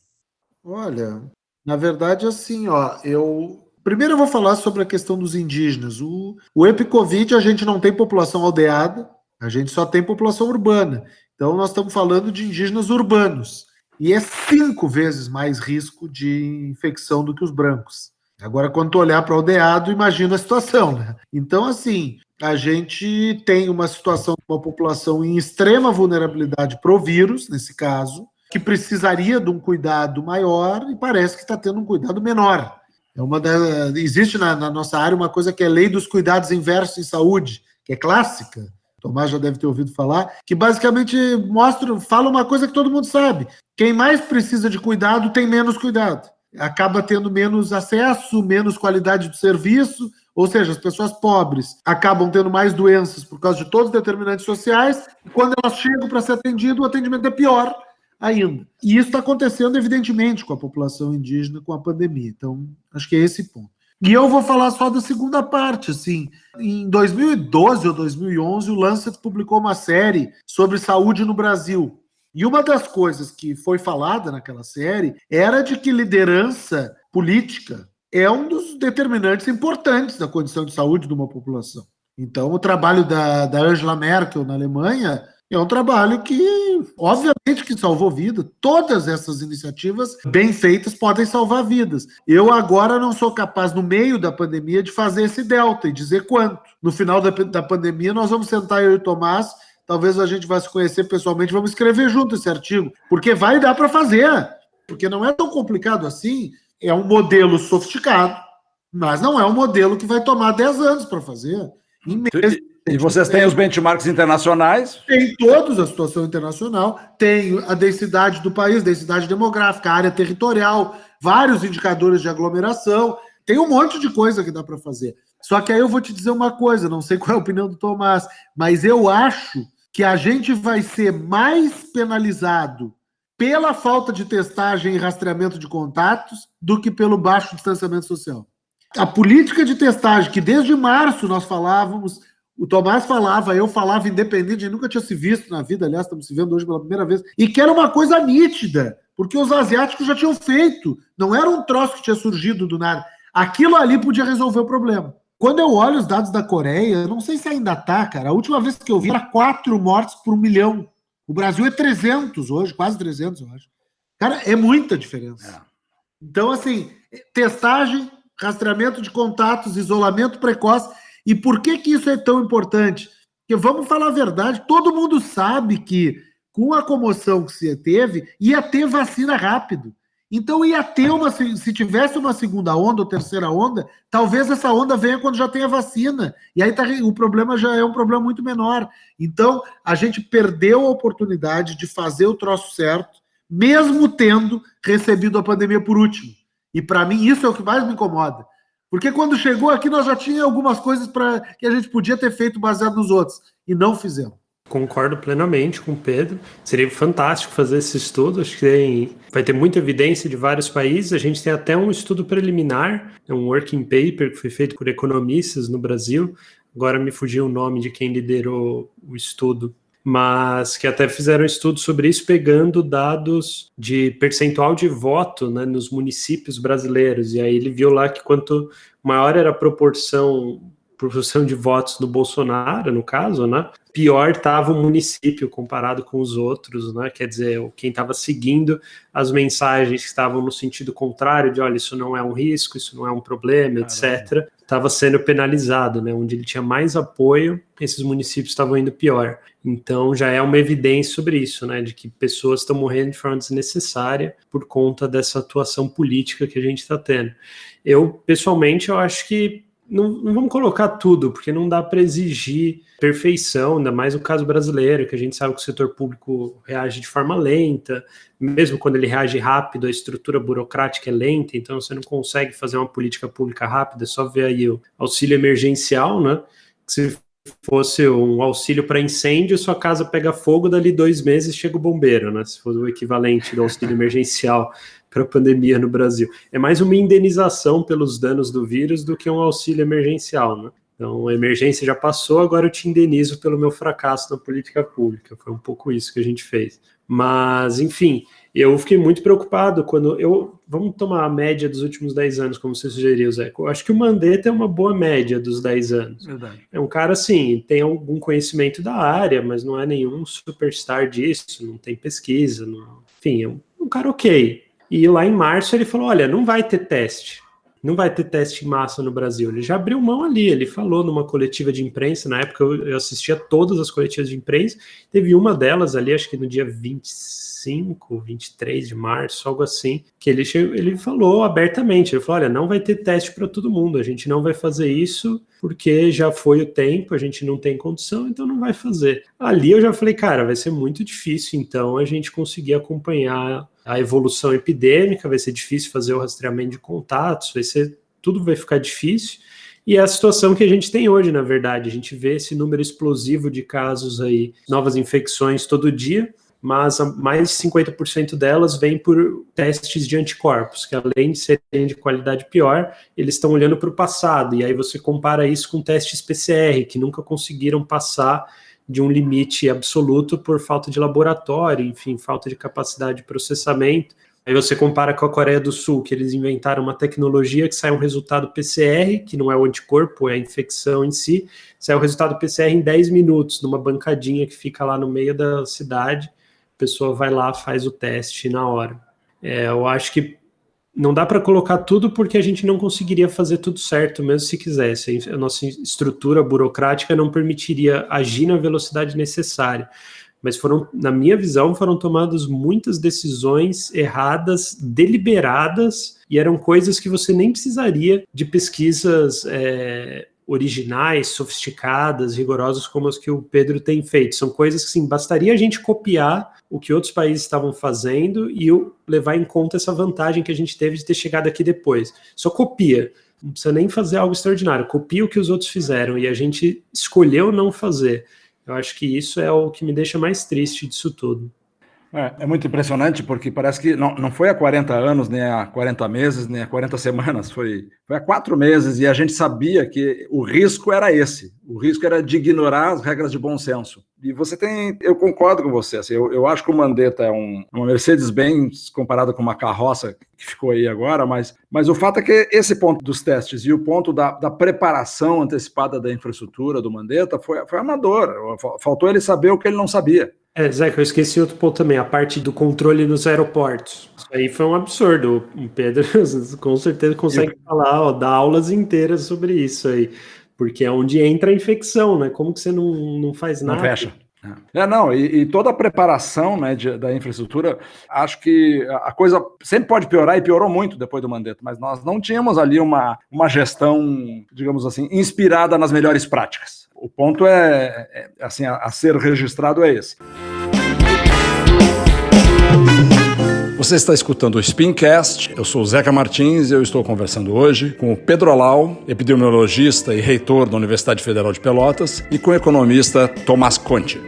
[0.66, 1.22] Olha,
[1.66, 6.02] na verdade, assim, ó, eu Primeiro eu vou falar sobre a questão dos indígenas.
[6.02, 11.06] O, o Epicovid a gente não tem população aldeada, a gente só tem população urbana.
[11.36, 13.68] Então nós estamos falando de indígenas urbanos.
[14.00, 18.12] E é cinco vezes mais risco de infecção do que os brancos.
[18.42, 21.16] Agora, quando tu olhar para o aldeado, imagina a situação, né?
[21.34, 27.00] Então, assim, a gente tem uma situação de uma população em extrema vulnerabilidade para o
[27.00, 31.86] vírus, nesse caso, que precisaria de um cuidado maior e parece que está tendo um
[31.86, 32.79] cuidado menor.
[33.20, 36.52] É uma da, existe na, na, nossa área uma coisa que é lei dos cuidados
[36.52, 38.72] inversos em saúde, que é clássica.
[39.02, 41.18] Tomás já deve ter ouvido falar, que basicamente
[41.50, 43.46] mostra, fala uma coisa que todo mundo sabe.
[43.76, 46.30] Quem mais precisa de cuidado tem menos cuidado.
[46.58, 52.50] Acaba tendo menos acesso, menos qualidade do serviço, ou seja, as pessoas pobres acabam tendo
[52.50, 56.34] mais doenças por causa de todos os determinantes sociais, e quando elas chegam para ser
[56.34, 57.76] atendido, o atendimento é pior
[58.20, 58.68] ainda.
[58.84, 62.30] E isso está acontecendo, evidentemente, com a população indígena, com a pandemia.
[62.30, 63.70] Então, acho que é esse ponto.
[64.02, 66.30] E eu vou falar só da segunda parte, assim.
[66.58, 72.00] Em 2012 ou 2011, o Lancet publicou uma série sobre saúde no Brasil.
[72.34, 78.30] E uma das coisas que foi falada naquela série era de que liderança política é
[78.30, 81.86] um dos determinantes importantes da condição de saúde de uma população.
[82.18, 86.40] Então, o trabalho da, da Angela Merkel na Alemanha é um trabalho que,
[86.96, 88.46] obviamente, que salvou vida.
[88.62, 92.06] Todas essas iniciativas bem feitas podem salvar vidas.
[92.28, 96.28] Eu agora não sou capaz, no meio da pandemia, de fazer esse delta e dizer
[96.28, 96.60] quanto.
[96.82, 99.50] No final da, da pandemia, nós vamos sentar eu e o Tomás,
[99.88, 103.74] talvez a gente vá se conhecer pessoalmente, vamos escrever junto esse artigo, porque vai dar
[103.74, 104.30] para fazer.
[104.88, 106.52] Porque não é tão complicado assim.
[106.80, 108.40] É um modelo sofisticado,
[108.94, 111.72] mas não é um modelo que vai tomar 10 anos para fazer.
[112.08, 115.00] Em meses, e vocês têm os benchmarks internacionais?
[115.06, 121.64] Tem todos a situação internacional, tem a densidade do país, densidade demográfica, área territorial, vários
[121.64, 125.16] indicadores de aglomeração, tem um monte de coisa que dá para fazer.
[125.42, 127.70] Só que aí eu vou te dizer uma coisa, não sei qual é a opinião
[127.70, 132.94] do Tomás, mas eu acho que a gente vai ser mais penalizado
[133.38, 138.48] pela falta de testagem e rastreamento de contatos do que pelo baixo distanciamento social.
[138.98, 142.20] A política de testagem, que desde março nós falávamos,
[142.60, 146.28] o Tomás falava, eu falava independente, gente nunca tinha se visto na vida, aliás, estamos
[146.28, 150.06] se vendo hoje pela primeira vez, e que era uma coisa nítida, porque os asiáticos
[150.06, 153.06] já tinham feito, não era um troço que tinha surgido do nada.
[153.34, 155.16] Aquilo ali podia resolver o problema.
[155.38, 158.30] Quando eu olho os dados da Coreia, não sei se ainda tá, cara.
[158.30, 160.90] A última vez que eu vi era quatro mortes por milhão.
[161.26, 163.70] O Brasil é 300 hoje, quase 300, eu acho.
[164.18, 165.48] Cara, é muita diferença.
[165.48, 165.62] É.
[166.22, 166.92] Então, assim,
[167.34, 170.94] testagem, rastreamento de contatos, isolamento precoce.
[171.30, 173.08] E por que, que isso é tão importante?
[173.42, 176.20] Porque vamos falar a verdade, todo mundo sabe que
[176.52, 179.94] com a comoção que se teve, ia ter vacina rápido.
[180.32, 184.98] Então ia ter uma, se tivesse uma segunda onda ou terceira onda, talvez essa onda
[184.98, 186.34] venha quando já tenha vacina.
[186.56, 188.90] E aí tá, o problema já é um problema muito menor.
[189.20, 195.44] Então a gente perdeu a oportunidade de fazer o troço certo, mesmo tendo recebido a
[195.44, 196.34] pandemia por último.
[196.74, 198.48] E para mim isso é o que mais me incomoda.
[198.90, 202.32] Porque quando chegou aqui nós já tinha algumas coisas para que a gente podia ter
[202.32, 204.34] feito baseado nos outros e não fizemos.
[204.68, 206.40] Concordo plenamente com o Pedro.
[206.64, 208.40] Seria fantástico fazer esse estudo.
[208.40, 211.12] Acho que tem, vai ter muita evidência de vários países.
[211.12, 214.88] A gente tem até um estudo preliminar, é um working paper que foi feito por
[214.88, 216.36] economistas no Brasil.
[216.76, 219.74] Agora me fugiu o nome de quem liderou o estudo,
[220.04, 225.66] mas que até fizeram um estudo sobre isso, pegando dados de percentual de voto né,
[225.66, 227.34] nos municípios brasileiros.
[227.34, 228.72] E aí ele viu lá que quanto
[229.04, 230.62] maior era a proporção
[231.00, 233.70] proporção de votos do Bolsonaro, no caso, né?
[233.94, 237.10] Pior estava o município comparado com os outros, né?
[237.10, 238.82] Quer dizer, quem estava seguindo
[239.14, 242.98] as mensagens que estavam no sentido contrário de, olha, isso não é um risco, isso
[242.98, 246.14] não é um problema, etc., estava sendo penalizado, né?
[246.14, 249.40] Onde ele tinha mais apoio, esses municípios estavam indo pior.
[249.64, 251.82] Então já é uma evidência sobre isso, né?
[251.82, 256.62] De que pessoas estão morrendo de forma desnecessária por conta dessa atuação política que a
[256.62, 257.32] gente está tendo.
[257.86, 262.82] Eu, pessoalmente, eu acho que não, não, vamos colocar tudo, porque não dá para exigir
[263.00, 267.00] perfeição, ainda mais no caso brasileiro, que a gente sabe que o setor público reage
[267.00, 268.04] de forma lenta,
[268.40, 272.78] mesmo quando ele reage rápido, a estrutura burocrática é lenta, então você não consegue fazer
[272.78, 276.42] uma política pública rápida, é só ver aí o auxílio emergencial, né?
[276.86, 277.18] Que se
[277.64, 282.32] fosse um auxílio para incêndio, sua casa pega fogo, dali dois meses chega o bombeiro,
[282.32, 282.46] né?
[282.46, 284.72] Se for o equivalente do auxílio emergencial
[285.10, 286.30] para a pandemia no Brasil.
[286.52, 290.72] É mais uma indenização pelos danos do vírus do que um auxílio emergencial, né?
[291.00, 295.34] Então, a emergência já passou, agora eu te indenizo pelo meu fracasso na política pública.
[295.38, 296.82] Foi um pouco isso que a gente fez.
[297.08, 300.60] Mas, enfim, eu fiquei muito preocupado quando eu.
[300.68, 303.52] Vamos tomar a média dos últimos 10 anos, como você sugeriu, Zé.
[303.58, 306.26] Eu acho que o Mandetta é uma boa média dos 10 anos.
[306.26, 306.68] Verdade.
[306.70, 311.66] É um cara, assim, tem algum conhecimento da área, mas não é nenhum superstar disso,
[311.66, 312.66] não tem pesquisa.
[312.66, 313.00] Não...
[313.18, 314.69] Enfim, é um, um cara ok.
[314.90, 317.42] E lá em março ele falou: olha, não vai ter teste.
[317.82, 319.50] Não vai ter teste em massa no Brasil.
[319.50, 320.50] Ele já abriu mão ali.
[320.50, 322.28] Ele falou numa coletiva de imprensa.
[322.28, 324.78] Na época eu assistia todas as coletivas de imprensa.
[325.10, 326.66] Teve uma delas ali, acho que no dia
[327.66, 332.16] 25, 23 de março, algo assim, que ele, ele falou abertamente.
[332.16, 333.98] Ele falou: olha, não vai ter teste para todo mundo.
[333.98, 337.78] A gente não vai fazer isso porque já foi o tempo, a gente não tem
[337.78, 339.24] condição, então não vai fazer.
[339.38, 344.00] Ali eu já falei, cara, vai ser muito difícil então a gente conseguir acompanhar a
[344.00, 348.78] evolução epidêmica, vai ser difícil fazer o rastreamento de contatos, vai ser tudo vai ficar
[348.78, 349.40] difícil.
[349.86, 352.54] E é a situação que a gente tem hoje, na verdade, a gente vê esse
[352.54, 358.98] número explosivo de casos aí, novas infecções todo dia, mas mais de 50% delas vêm
[358.98, 363.90] por testes de anticorpos, que além de serem de qualidade pior, eles estão olhando para
[363.90, 368.46] o passado, e aí você compara isso com testes PCR, que nunca conseguiram passar
[368.88, 374.16] de um limite absoluto por falta de laboratório, enfim, falta de capacidade de processamento.
[374.46, 377.92] Aí você compara com a Coreia do Sul, que eles inventaram uma tecnologia que sai
[377.92, 382.00] um resultado PCR, que não é o anticorpo, é a infecção em si, sai o
[382.00, 386.32] resultado PCR em 10 minutos, numa bancadinha que fica lá no meio da cidade,
[386.80, 389.00] pessoa vai lá, faz o teste na hora.
[389.44, 390.40] É, eu acho que
[390.96, 394.58] não dá para colocar tudo porque a gente não conseguiria fazer tudo certo, mesmo se
[394.58, 395.30] quisesse.
[395.30, 399.88] A nossa estrutura burocrática não permitiria agir na velocidade necessária.
[400.42, 407.10] Mas foram, na minha visão, foram tomadas muitas decisões erradas, deliberadas, e eram coisas que
[407.10, 414.02] você nem precisaria de pesquisas é, originais, sofisticadas, rigorosas como as que o Pedro tem
[414.02, 414.36] feito.
[414.36, 418.68] São coisas que, sim, bastaria a gente copiar o que outros países estavam fazendo e
[419.08, 422.12] levar em conta essa vantagem que a gente teve de ter chegado aqui depois.
[422.36, 423.14] Só copia.
[423.42, 424.88] Não precisa nem fazer algo extraordinário.
[424.88, 428.26] Copia o que os outros fizeram e a gente escolheu não fazer.
[428.66, 431.52] Eu acho que isso é o que me deixa mais triste disso tudo.
[432.12, 435.66] É, é, muito impressionante porque parece que não, não foi há 40 anos, nem há
[435.68, 439.88] 40 meses, nem há 40 semanas, foi, foi há quatro meses e a gente sabia
[439.88, 441.54] que o risco era esse.
[441.68, 444.04] O risco era de ignorar as regras de bom senso.
[444.24, 447.32] E você tem, eu concordo com você, assim, eu, eu acho que o Mandetta é
[447.32, 452.20] um, uma Mercedes-Benz comparado com uma carroça que ficou aí agora, mas, mas o fato
[452.20, 456.82] é que esse ponto dos testes e o ponto da, da preparação antecipada da infraestrutura
[456.82, 458.58] do Mandetta foi, foi amador.
[458.82, 460.34] Faltou ele saber o que ele não sabia.
[460.56, 464.10] É, Zé, eu esqueci outro ponto também, a parte do controle nos aeroportos.
[464.18, 465.48] Isso aí foi um absurdo.
[465.56, 466.04] O Pedro
[466.60, 467.60] com certeza consegue eu...
[467.64, 470.12] falar, ó, dar aulas inteiras sobre isso aí.
[470.58, 472.30] Porque é onde entra a infecção, né?
[472.30, 473.82] Como que você não, não faz nada?
[473.82, 474.14] Não fecha.
[474.74, 477.78] É, não, e, e, toda a preparação né, de, da infraestrutura,
[478.10, 482.06] acho que a coisa sempre pode piorar e piorou muito depois do Mandetta, mas nós
[482.06, 486.88] não tínhamos ali uma, uma gestão, digamos assim, inspirada nas melhores práticas.
[487.02, 490.18] O ponto é, é assim, a, a ser registrado é esse.
[493.78, 495.54] Você está escutando o Spincast.
[495.56, 500.14] Eu sou o Zeca Martins e eu estou conversando hoje com o Pedro Alau, epidemiologista
[500.14, 504.22] e reitor da Universidade Federal de Pelotas, e com o economista Tomás Conte.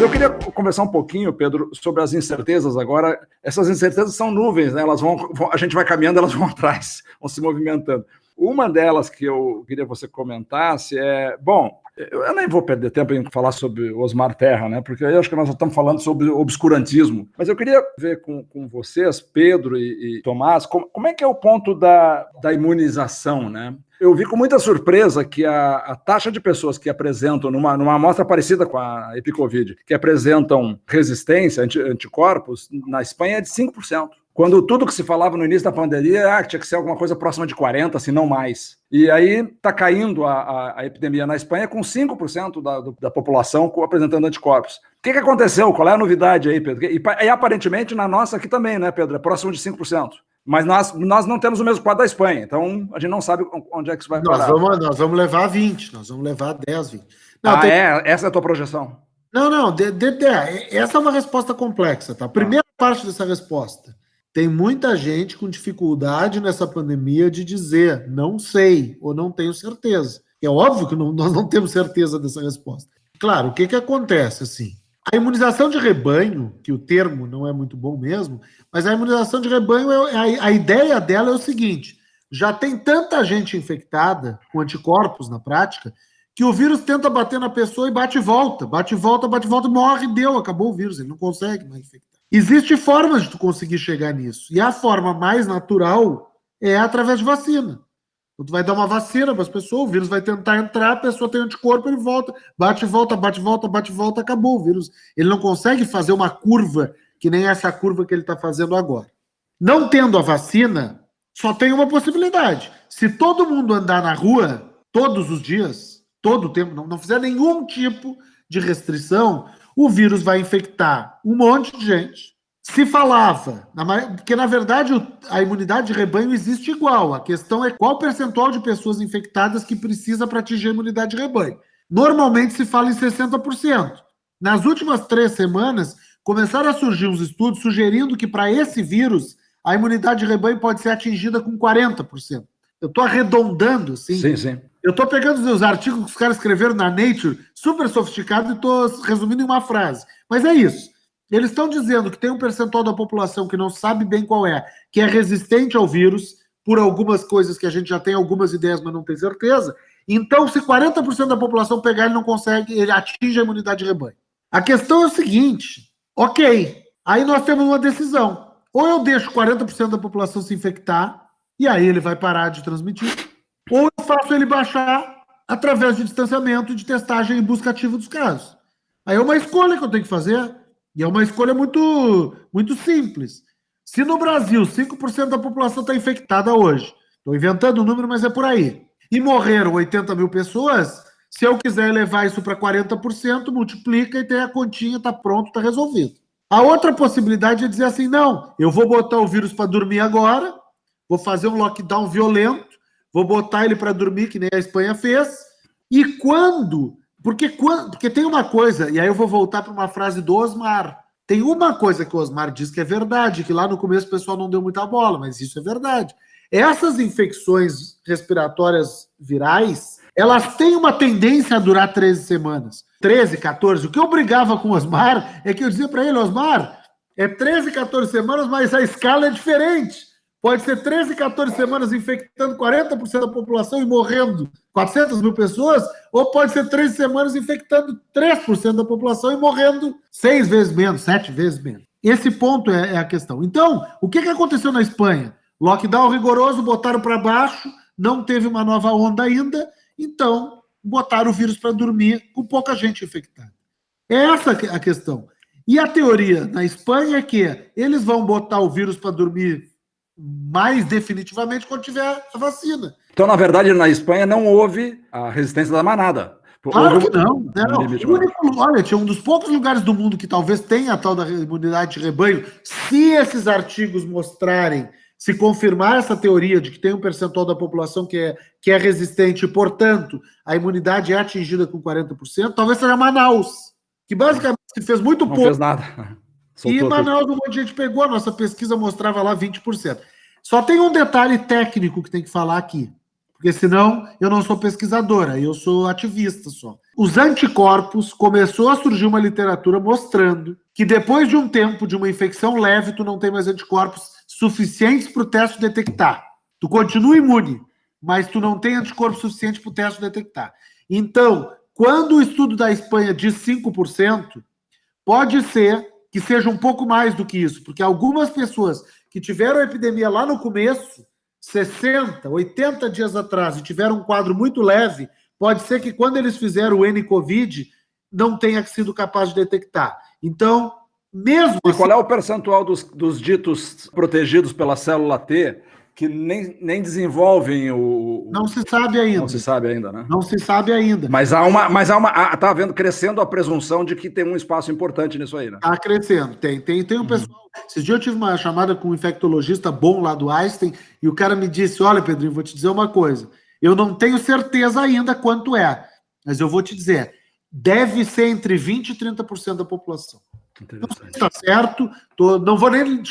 [0.00, 3.20] eu queria conversar um pouquinho, Pedro, sobre as incertezas agora.
[3.42, 4.82] Essas incertezas são nuvens, né?
[4.82, 8.04] Elas vão, a gente vai caminhando, elas vão atrás, vão se movimentando.
[8.40, 13.12] Uma delas que eu queria que você comentasse é, bom, eu nem vou perder tempo
[13.12, 14.80] em falar sobre Osmar Terra, né?
[14.80, 17.28] Porque aí acho que nós estamos falando sobre obscurantismo.
[17.36, 21.22] Mas eu queria ver com, com vocês, Pedro e, e Tomás, como, como, é que
[21.22, 23.76] é o ponto da, da imunização, né?
[24.00, 27.96] Eu vi com muita surpresa que a, a taxa de pessoas que apresentam, numa, numa
[27.96, 34.08] amostra parecida com a Epicovid, que apresentam resistência, anti, anticorpos, na Espanha é de 5%.
[34.32, 37.16] Quando tudo que se falava no início da pandemia ah, tinha que ser alguma coisa
[37.16, 38.76] próxima de 40%, se não mais.
[38.90, 43.10] E aí está caindo a, a, a, epidemia na Espanha com 5% da, do, da
[43.10, 44.76] população apresentando anticorpos.
[44.76, 45.72] O que, que aconteceu?
[45.72, 46.84] Qual é a novidade aí, Pedro?
[46.84, 49.16] E, e, aparentemente na nossa aqui também, né, Pedro?
[49.16, 50.10] É próximo de 5%.
[50.46, 53.44] Mas nós, nós não temos o mesmo quadro da Espanha, então a gente não sabe
[53.72, 54.38] onde é que isso vai parar.
[54.38, 57.04] Nós vamos, nós vamos levar 20, nós vamos levar 10, 20.
[57.42, 57.70] Não, ah, tem...
[57.70, 58.02] é?
[58.06, 58.96] Essa é a tua projeção?
[59.32, 62.28] Não, não, de, de, de, essa é uma resposta complexa, tá?
[62.28, 62.74] Primeira ah.
[62.76, 63.94] parte dessa resposta
[64.32, 70.22] tem muita gente com dificuldade nessa pandemia de dizer não sei ou não tenho certeza.
[70.42, 72.90] É óbvio que não, nós não temos certeza dessa resposta.
[73.18, 74.72] Claro, o que, que acontece assim?
[75.12, 78.40] A imunização de rebanho, que o termo não é muito bom mesmo,
[78.72, 81.98] mas a imunização de rebanho, é, a, a ideia dela é o seguinte:
[82.30, 85.92] já tem tanta gente infectada com anticorpos na prática,
[86.34, 89.46] que o vírus tenta bater na pessoa e bate e volta, bate e volta, bate
[89.46, 92.09] e volta, morre, deu, acabou o vírus, ele não consegue mais infectar.
[92.30, 94.52] Existem formas de tu conseguir chegar nisso.
[94.52, 97.80] E a forma mais natural é através de vacina.
[98.46, 101.30] Tu vai dar uma vacina para as pessoas, o vírus vai tentar entrar, a pessoa
[101.30, 104.90] tem anticorpo, ele volta, bate, volta, bate, volta, bate, volta, acabou o vírus.
[105.14, 109.10] Ele não consegue fazer uma curva que nem essa curva que ele está fazendo agora.
[109.60, 111.04] Não tendo a vacina,
[111.36, 112.72] só tem uma possibilidade.
[112.88, 117.20] Se todo mundo andar na rua todos os dias, todo o tempo, não, não fizer
[117.20, 118.16] nenhum tipo
[118.48, 119.48] de restrição,
[119.82, 122.34] o vírus vai infectar um monte de gente.
[122.62, 123.66] Se falava,
[124.14, 124.92] porque na verdade
[125.30, 127.14] a imunidade de rebanho existe igual.
[127.14, 131.22] A questão é qual percentual de pessoas infectadas que precisa para atingir a imunidade de
[131.22, 131.58] rebanho.
[131.88, 133.96] Normalmente se fala em 60%.
[134.38, 139.74] Nas últimas três semanas, começaram a surgir uns estudos sugerindo que para esse vírus a
[139.74, 142.44] imunidade de rebanho pode ser atingida com 40%.
[142.82, 144.16] Eu estou arredondando, sim.
[144.16, 144.60] Sim, sim.
[144.82, 148.86] Eu estou pegando os artigos que os caras escreveram na Nature, super sofisticado, e estou
[149.02, 150.06] resumindo em uma frase.
[150.28, 150.90] Mas é isso.
[151.30, 154.64] Eles estão dizendo que tem um percentual da população que não sabe bem qual é,
[154.90, 158.80] que é resistente ao vírus, por algumas coisas que a gente já tem algumas ideias,
[158.80, 159.74] mas não tem certeza.
[160.08, 164.16] Então, se 40% da população pegar, ele não consegue, ele atinge a imunidade de rebanho.
[164.50, 168.50] A questão é o seguinte: ok, aí nós temos uma decisão.
[168.72, 171.28] Ou eu deixo 40% da população se infectar,
[171.58, 173.29] e aí ele vai parar de transmitir
[173.70, 178.56] ou eu faço ele baixar através de distanciamento, de testagem e busca ativa dos casos.
[179.06, 180.54] Aí é uma escolha que eu tenho que fazer,
[180.94, 183.42] e é uma escolha muito, muito simples.
[183.84, 188.30] Se no Brasil 5% da população está infectada hoje, estou inventando o número, mas é
[188.30, 194.18] por aí, e morreram 80 mil pessoas, se eu quiser elevar isso para 40%, multiplica
[194.18, 196.14] e tem a continha, está pronto, está resolvido.
[196.50, 200.52] A outra possibilidade é dizer assim: não, eu vou botar o vírus para dormir agora,
[201.08, 202.69] vou fazer um lockdown violento,
[203.12, 205.38] vou botar ele para dormir, que nem a Espanha fez.
[205.90, 206.96] E quando?
[207.22, 210.34] Porque, quando, porque tem uma coisa, e aí eu vou voltar para uma frase do
[210.34, 210.98] Osmar.
[211.26, 214.10] Tem uma coisa que o Osmar diz que é verdade, que lá no começo o
[214.10, 216.14] pessoal não deu muita bola, mas isso é verdade.
[216.50, 222.84] Essas infecções respiratórias virais, elas têm uma tendência a durar 13 semanas.
[223.00, 223.86] 13, 14.
[223.86, 226.80] O que eu brigava com o Osmar é que eu dizia para ele, Osmar,
[227.16, 230.09] é 13, 14 semanas, mas a escala é diferente.
[230.42, 236.30] Pode ser 13, 14 semanas infectando 40% da população e morrendo 400 mil pessoas, ou
[236.30, 241.62] pode ser 13 semanas infectando 3% da população e morrendo 6 vezes menos, 7 vezes
[241.62, 241.82] menos.
[242.02, 243.44] Esse ponto é, é a questão.
[243.44, 245.36] Então, o que, que aconteceu na Espanha?
[245.60, 251.58] Lockdown rigoroso, botaram para baixo, não teve uma nova onda ainda, então botaram o vírus
[251.58, 253.52] para dormir com pouca gente infectada.
[254.08, 255.28] É essa a questão.
[255.68, 259.69] E a teoria na Espanha é que eles vão botar o vírus para dormir
[260.22, 262.94] mais definitivamente quando tiver a vacina.
[263.12, 266.38] Então, na verdade, na Espanha não houve a resistência da manada.
[266.62, 267.10] Claro houve...
[267.10, 267.50] que não.
[267.54, 268.14] não.
[268.14, 271.26] Único, olha, tinha um dos poucos lugares do mundo que talvez tenha a tal da
[271.28, 272.44] imunidade de rebanho.
[272.62, 278.06] Se esses artigos mostrarem, se confirmar essa teoria de que tem um percentual da população
[278.06, 282.96] que é, que é resistente e, portanto, a imunidade é atingida com 40%, talvez seja
[282.96, 283.72] Manaus,
[284.06, 285.42] que basicamente fez muito não pouco.
[285.42, 286.18] Não fez nada.
[286.60, 289.98] Soltou e Manaus, um monte de gente pegou, a nossa pesquisa mostrava lá 20%.
[290.42, 292.92] Só tem um detalhe técnico que tem que falar aqui,
[293.32, 296.78] porque senão eu não sou pesquisadora, eu sou ativista só.
[296.94, 302.10] Os anticorpos começou a surgir uma literatura mostrando que depois de um tempo de uma
[302.10, 306.26] infecção leve, tu não tem mais anticorpos suficientes para o teste detectar.
[306.60, 307.58] Tu continua imune,
[308.02, 310.52] mas tu não tem anticorpo suficiente para o teste detectar.
[310.90, 314.42] Então, quando o estudo da Espanha diz 5%,
[315.06, 319.60] pode ser que seja um pouco mais do que isso, porque algumas pessoas que tiveram
[319.60, 321.06] a epidemia lá no começo,
[321.40, 325.08] 60, 80 dias atrás, e tiveram um quadro muito leve,
[325.38, 327.66] pode ser que quando eles fizeram o N-Covid,
[328.12, 329.96] não tenha sido capaz de detectar.
[330.22, 330.72] Então,
[331.12, 331.58] mesmo.
[331.64, 331.78] E assim...
[331.78, 335.62] qual é o percentual dos, dos ditos protegidos pela célula T
[335.94, 338.28] que nem, nem desenvolvem o.
[338.32, 339.20] Não se sabe ainda.
[339.20, 340.06] Não se sabe ainda, né?
[340.08, 341.08] Não se sabe ainda.
[341.08, 341.68] Mas há uma.
[341.68, 342.10] Mas há uma.
[342.32, 345.56] Está havendo crescendo a presunção de que tem um espaço importante nisso aí, né?
[345.56, 346.60] Está crescendo, tem.
[346.60, 347.06] Tem, tem um uhum.
[347.06, 347.40] pessoal.
[347.68, 350.72] Esses dias eu tive uma chamada com um infectologista bom lá do Einstein,
[351.02, 353.28] e o cara me disse: Olha, Pedrinho, vou te dizer uma coisa.
[353.60, 355.86] Eu não tenho certeza ainda quanto é,
[356.24, 357.12] mas eu vou te dizer:
[357.50, 360.20] deve ser entre 20% e 30% da população.
[360.72, 363.02] Não está certo, tô, não vou nem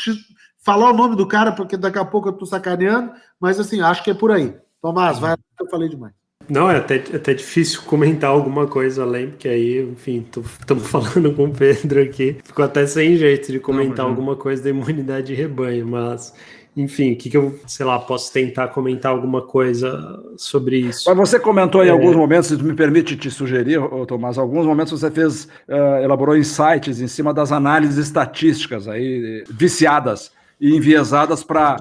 [0.69, 4.03] falar o nome do cara, porque daqui a pouco eu tô sacaneando, mas assim, acho
[4.03, 4.53] que é por aí.
[4.79, 6.13] Tomás, vai, eu falei demais.
[6.47, 10.23] Não, é até, é até difícil comentar alguma coisa além, porque aí, enfim,
[10.59, 14.61] estamos falando com o Pedro aqui, ficou até sem jeito de comentar não, alguma coisa
[14.61, 16.35] da imunidade de rebanho, mas
[16.77, 21.09] enfim, o que, que eu, sei lá, posso tentar comentar alguma coisa sobre isso.
[21.09, 21.91] Mas você comentou em é...
[21.91, 26.37] alguns momentos, se tu me permite te sugerir, Tomás, alguns momentos você fez, uh, elaborou
[26.37, 31.77] insights em cima das análises estatísticas aí, viciadas e enviesadas para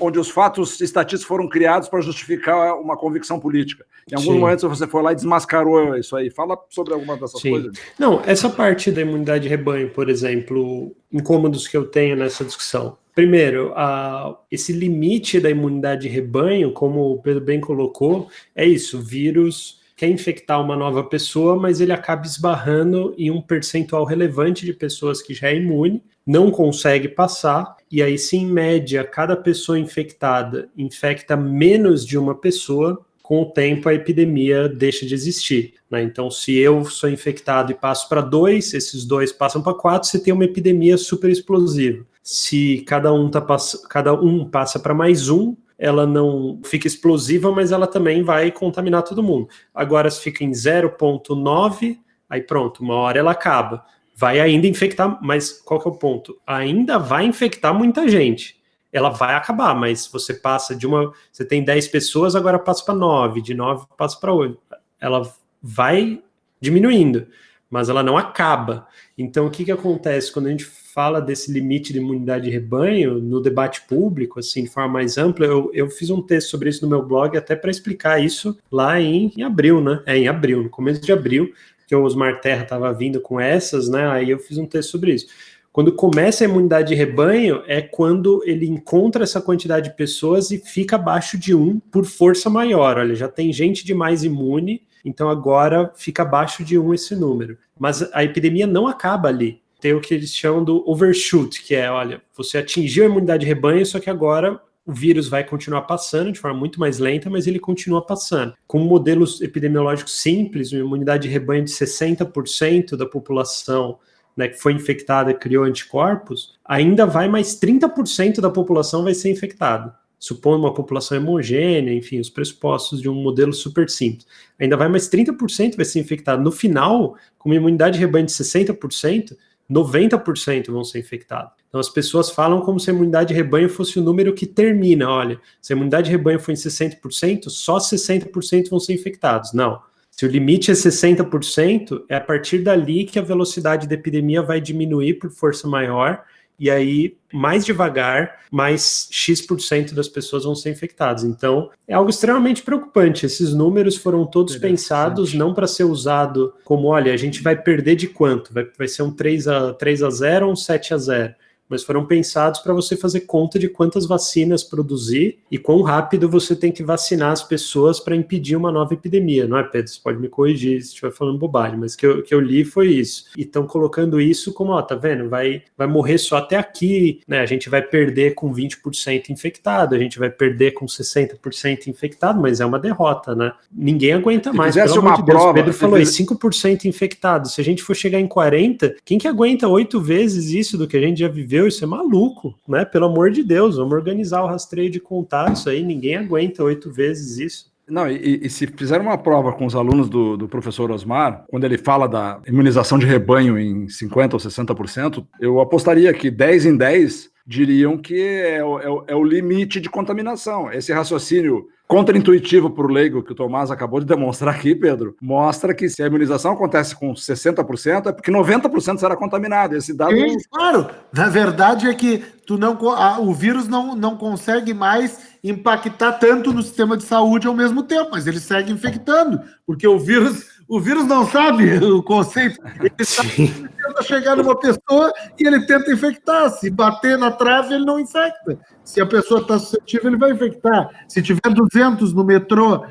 [0.00, 3.84] onde os fatos estatísticos foram criados para justificar uma convicção política.
[4.10, 4.40] Em alguns Sim.
[4.40, 6.30] momentos você foi lá e desmascarou isso aí.
[6.30, 7.50] Fala sobre alguma dessas Sim.
[7.50, 7.72] coisas.
[7.98, 12.98] Não, essa parte da imunidade de rebanho, por exemplo, incômodos que eu tenho nessa discussão.
[13.14, 18.98] Primeiro, a, esse limite da imunidade de rebanho, como o Pedro bem colocou, é isso:
[18.98, 24.66] o vírus quer infectar uma nova pessoa, mas ele acaba esbarrando em um percentual relevante
[24.66, 29.36] de pessoas que já é imune, não consegue passar, e aí, se em média cada
[29.36, 35.74] pessoa infectada infecta menos de uma pessoa, com o tempo a epidemia deixa de existir.
[35.90, 36.02] Né?
[36.02, 40.18] Então, se eu sou infectado e passo para dois, esses dois passam para quatro, você
[40.18, 42.04] tem uma epidemia super explosiva.
[42.22, 47.50] Se cada um, tá pass cada um passa para mais um, ela não fica explosiva,
[47.52, 49.48] mas ela também vai contaminar todo mundo.
[49.74, 51.98] Agora, se fica em 0,9,
[52.30, 53.84] aí pronto, uma hora ela acaba
[54.16, 56.40] vai ainda infectar, mas qual que é o ponto?
[56.46, 58.56] Ainda vai infectar muita gente.
[58.90, 61.12] Ela vai acabar, mas você passa de uma.
[61.30, 64.58] Você tem 10 pessoas, agora passa para 9, de 9 passa para 8.
[64.98, 65.30] Ela
[65.62, 66.22] vai
[66.58, 67.26] diminuindo,
[67.68, 68.86] mas ela não acaba.
[69.18, 73.18] Então, o que, que acontece quando a gente fala desse limite de imunidade de rebanho
[73.18, 75.44] no debate público, assim, de forma mais ampla?
[75.44, 78.98] Eu, eu fiz um texto sobre isso no meu blog, até para explicar isso lá
[78.98, 80.02] em, em abril, né?
[80.06, 81.52] É, em abril, no começo de abril,
[81.86, 84.08] que o Osmar Terra estava vindo com essas, né?
[84.08, 85.26] Aí eu fiz um texto sobre isso.
[85.72, 90.56] Quando começa a imunidade de rebanho, é quando ele encontra essa quantidade de pessoas e
[90.56, 92.96] fica abaixo de um por força maior.
[92.96, 97.58] Olha, já tem gente demais imune, então agora fica abaixo de um esse número.
[97.78, 99.60] Mas a epidemia não acaba ali.
[99.78, 103.46] Tem o que eles chamam do overshoot, que é, olha, você atingiu a imunidade de
[103.46, 107.48] rebanho, só que agora o vírus vai continuar passando de forma muito mais lenta, mas
[107.48, 108.54] ele continua passando.
[108.68, 113.98] Com modelos epidemiológicos simples, uma imunidade de rebanho de 60% da população
[114.36, 119.94] né, que foi infectada criou anticorpos, ainda vai mais 30% da população vai ser infectada.
[120.18, 124.26] supondo uma população homogênea, enfim, os pressupostos de um modelo super simples.
[124.58, 126.42] Ainda vai mais 30% vai ser infectado.
[126.42, 129.36] No final, com uma imunidade de rebanho de 60%,
[129.70, 131.52] 90% vão ser infectados.
[131.68, 135.08] Então as pessoas falam como se a imunidade de rebanho fosse o número que termina.
[135.08, 139.52] Olha, se a imunidade de rebanho for em 60%, só 60% vão ser infectados.
[139.52, 139.80] Não.
[140.10, 144.60] Se o limite é 60%, é a partir dali que a velocidade da epidemia vai
[144.60, 146.22] diminuir por força maior
[146.58, 151.22] e aí mais devagar, mais X% das pessoas vão ser infectadas.
[151.22, 153.26] Então, é algo extremamente preocupante.
[153.26, 157.96] Esses números foram todos pensados não para ser usado como, olha, a gente vai perder
[157.96, 158.54] de quanto?
[158.54, 161.34] Vai, vai ser um 3 a, 3 a 0 ou um 7 a 0?
[161.68, 166.54] Mas foram pensados para você fazer conta de quantas vacinas produzir e quão rápido você
[166.54, 169.90] tem que vacinar as pessoas para impedir uma nova epidemia, não é, Pedro?
[169.90, 172.88] Você pode me corrigir se estiver falando bobagem, mas que eu, que eu li foi
[172.88, 173.26] isso.
[173.36, 175.28] E estão colocando isso como, ó, tá vendo?
[175.28, 177.40] Vai, vai morrer só até aqui, né?
[177.40, 182.60] A gente vai perder com 20% infectado, a gente vai perder com 60% infectado, mas
[182.60, 183.52] é uma derrota, né?
[183.72, 184.74] Ninguém aguenta mais.
[184.74, 187.48] Se pelo uma de Deus, prova, Pedro falou aí, 5% infectado.
[187.48, 190.96] Se a gente for chegar em 40, quem que aguenta oito vezes isso do que
[190.96, 191.55] a gente já viveu?
[191.64, 192.84] Isso é maluco, né?
[192.84, 197.38] Pelo amor de Deus, vamos organizar o rastreio de contatos aí, ninguém aguenta oito vezes
[197.38, 197.76] isso.
[197.88, 201.62] Não, e, e, se fizer uma prova com os alunos do, do, professor Osmar, quando
[201.62, 206.76] ele fala da imunização de rebanho em 50% ou 60%, eu apostaria que 10 em
[206.76, 208.62] 10 diriam que é, é,
[209.06, 210.72] é o limite de contaminação.
[210.72, 215.74] Esse raciocínio contraintuitivo para o leigo que o Tomás acabou de demonstrar aqui, Pedro, mostra
[215.74, 219.76] que se a imunização acontece com 60%, é porque 90% será contaminado.
[219.76, 220.16] Esse dado.
[220.16, 220.88] Sim, claro.
[221.12, 222.76] Na verdade é que tu não,
[223.20, 228.10] o vírus não, não consegue mais impactar tanto no sistema de saúde ao mesmo tempo,
[228.12, 232.60] mas ele segue infectando, porque o vírus o vírus não sabe o conceito.
[232.80, 236.50] Ele, sabe, tenta chegar numa pessoa e ele tenta infectar.
[236.50, 238.58] Se bater na trave, ele não infecta.
[238.84, 240.88] Se a pessoa está suscetível, ele vai infectar.
[241.08, 242.84] Se tiver 200 no metrô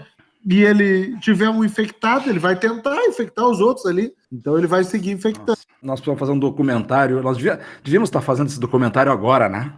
[0.47, 4.13] e ele tiver um infectado, ele vai tentar infectar os outros ali.
[4.31, 5.45] Então ele vai seguir infectando.
[5.51, 7.21] Nossa, nós precisamos fazer um documentário.
[7.21, 7.37] Nós
[7.83, 9.73] devíamos estar fazendo esse documentário agora, né?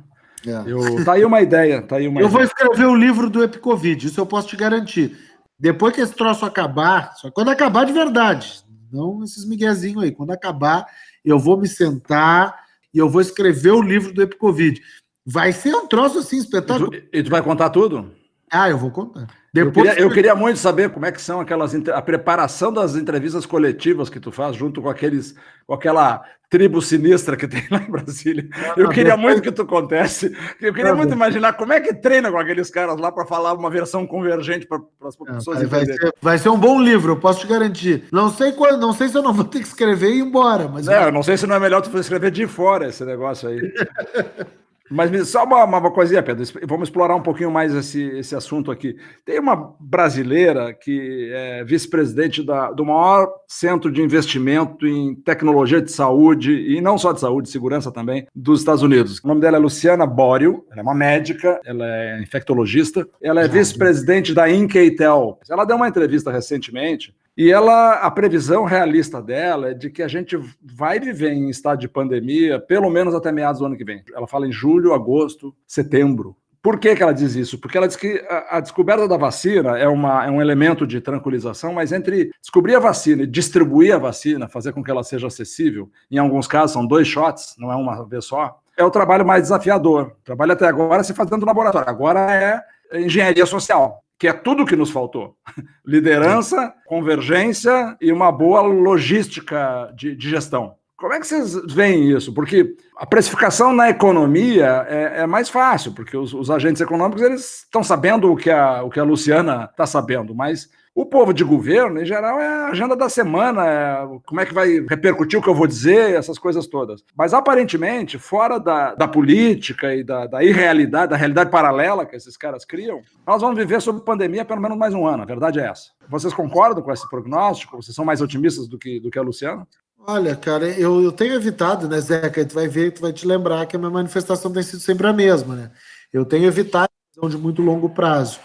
[0.45, 0.63] É.
[0.65, 1.81] Eu, tá aí uma ideia.
[1.81, 2.29] Tá aí uma eu ideia.
[2.29, 5.17] vou escrever o livro do Epicovid, isso eu posso te garantir.
[5.59, 10.31] Depois que esse troço acabar, só quando acabar de verdade, não esses miguezinhos aí, quando
[10.31, 10.85] acabar,
[11.25, 12.55] eu vou me sentar
[12.93, 14.81] e eu vou escrever o livro do Epicovid.
[15.25, 16.93] Vai ser um troço assim espetáculo.
[16.93, 18.11] E tu, e tu vai contar tudo?
[18.51, 19.27] Ah, eu vou contar.
[19.53, 22.95] Depois eu, queria, eu queria muito saber como é que são aquelas a preparação das
[22.95, 25.35] entrevistas coletivas que tu faz junto com aqueles
[25.65, 28.47] com aquela tribo sinistra que tem lá em Brasília.
[28.75, 30.35] Eu queria muito que tu contesse.
[30.61, 33.69] Eu queria muito imaginar como é que treina com aqueles caras lá para falar uma
[33.69, 35.63] versão convergente para as pessoas.
[35.63, 38.05] vai, ser, vai ser um bom livro, eu posso te garantir.
[38.11, 40.67] Não sei quando, não sei se eu não vou ter que escrever e ir embora,
[40.67, 43.49] mas é, eu não sei se não é melhor tu escrever de fora esse negócio
[43.49, 43.59] aí.
[44.89, 48.95] Mas só uma, uma coisinha, Pedro, vamos explorar um pouquinho mais esse, esse assunto aqui.
[49.25, 56.53] Tem uma brasileira que é vice-presidente do maior centro de investimento em tecnologia de saúde,
[56.53, 59.19] e não só de saúde, segurança também, dos Estados Unidos.
[59.23, 63.47] O nome dela é Luciana Borio, ela é uma médica, ela é infectologista, ela é
[63.47, 65.39] vice-presidente da Incatel.
[65.49, 70.07] Ela deu uma entrevista recentemente e ela, a previsão realista dela é de que a
[70.07, 74.03] gente vai viver em estado de pandemia pelo menos até meados do ano que vem.
[74.11, 76.35] Ela fala em julho, agosto, setembro.
[76.63, 77.59] Por que, que ela diz isso?
[77.59, 80.99] Porque ela diz que a, a descoberta da vacina é, uma, é um elemento de
[80.99, 85.27] tranquilização, mas entre descobrir a vacina e distribuir a vacina, fazer com que ela seja
[85.27, 89.25] acessível, em alguns casos são dois shots, não é uma vez só, é o trabalho
[89.25, 90.13] mais desafiador.
[90.21, 92.61] O trabalho até agora se faz dentro do laboratório, agora é
[92.99, 95.35] engenharia social que é tudo que nos faltou:
[95.85, 100.75] liderança, convergência e uma boa logística de, de, gestão.
[100.97, 102.33] Como é que vocês veem isso?
[102.33, 107.59] Porque a precificação na economia é, é mais fácil, porque os, os, agentes econômicos eles
[107.59, 110.67] estão sabendo o que a, o que a Luciana está sabendo, mas
[110.97, 114.53] o povo de governo, em geral, é a agenda da semana, é como é que
[114.53, 117.03] vai repercutir o que eu vou dizer, essas coisas todas.
[117.15, 122.35] Mas aparentemente, fora da, da política e da, da irrealidade, da realidade paralela que esses
[122.35, 125.21] caras criam, nós vamos viver sob pandemia pelo menos mais um ano.
[125.21, 125.91] A verdade é essa.
[126.09, 127.79] Vocês concordam com esse prognóstico?
[127.79, 129.67] Vocês são mais otimistas do que, do que a Luciana?
[129.99, 132.43] Olha, cara, eu, eu tenho evitado, né, Zeca?
[132.43, 135.13] Tu vai ver, tu vai te lembrar que a minha manifestação tem sido sempre a
[135.13, 135.71] mesma, né?
[136.11, 136.89] Eu tenho evitado
[137.29, 138.39] de muito longo prazo.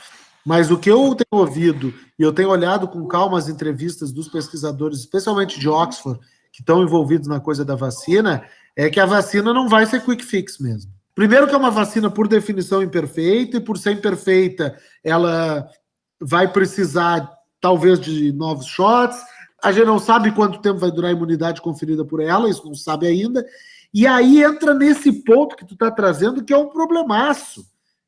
[0.45, 4.29] Mas o que eu tenho ouvido, e eu tenho olhado com calma as entrevistas dos
[4.29, 6.19] pesquisadores, especialmente de Oxford,
[6.53, 8.45] que estão envolvidos na coisa da vacina,
[8.77, 10.91] é que a vacina não vai ser quick fix mesmo.
[11.15, 15.69] Primeiro que é uma vacina por definição imperfeita, e por ser imperfeita, ela
[16.21, 17.31] vai precisar
[17.61, 19.19] talvez de novos shots.
[19.63, 22.75] A gente não sabe quanto tempo vai durar a imunidade conferida por ela, isso não
[22.75, 23.47] sabe ainda.
[23.95, 27.65] E aí entra nesse ponto que tu está trazendo, que é um problemaço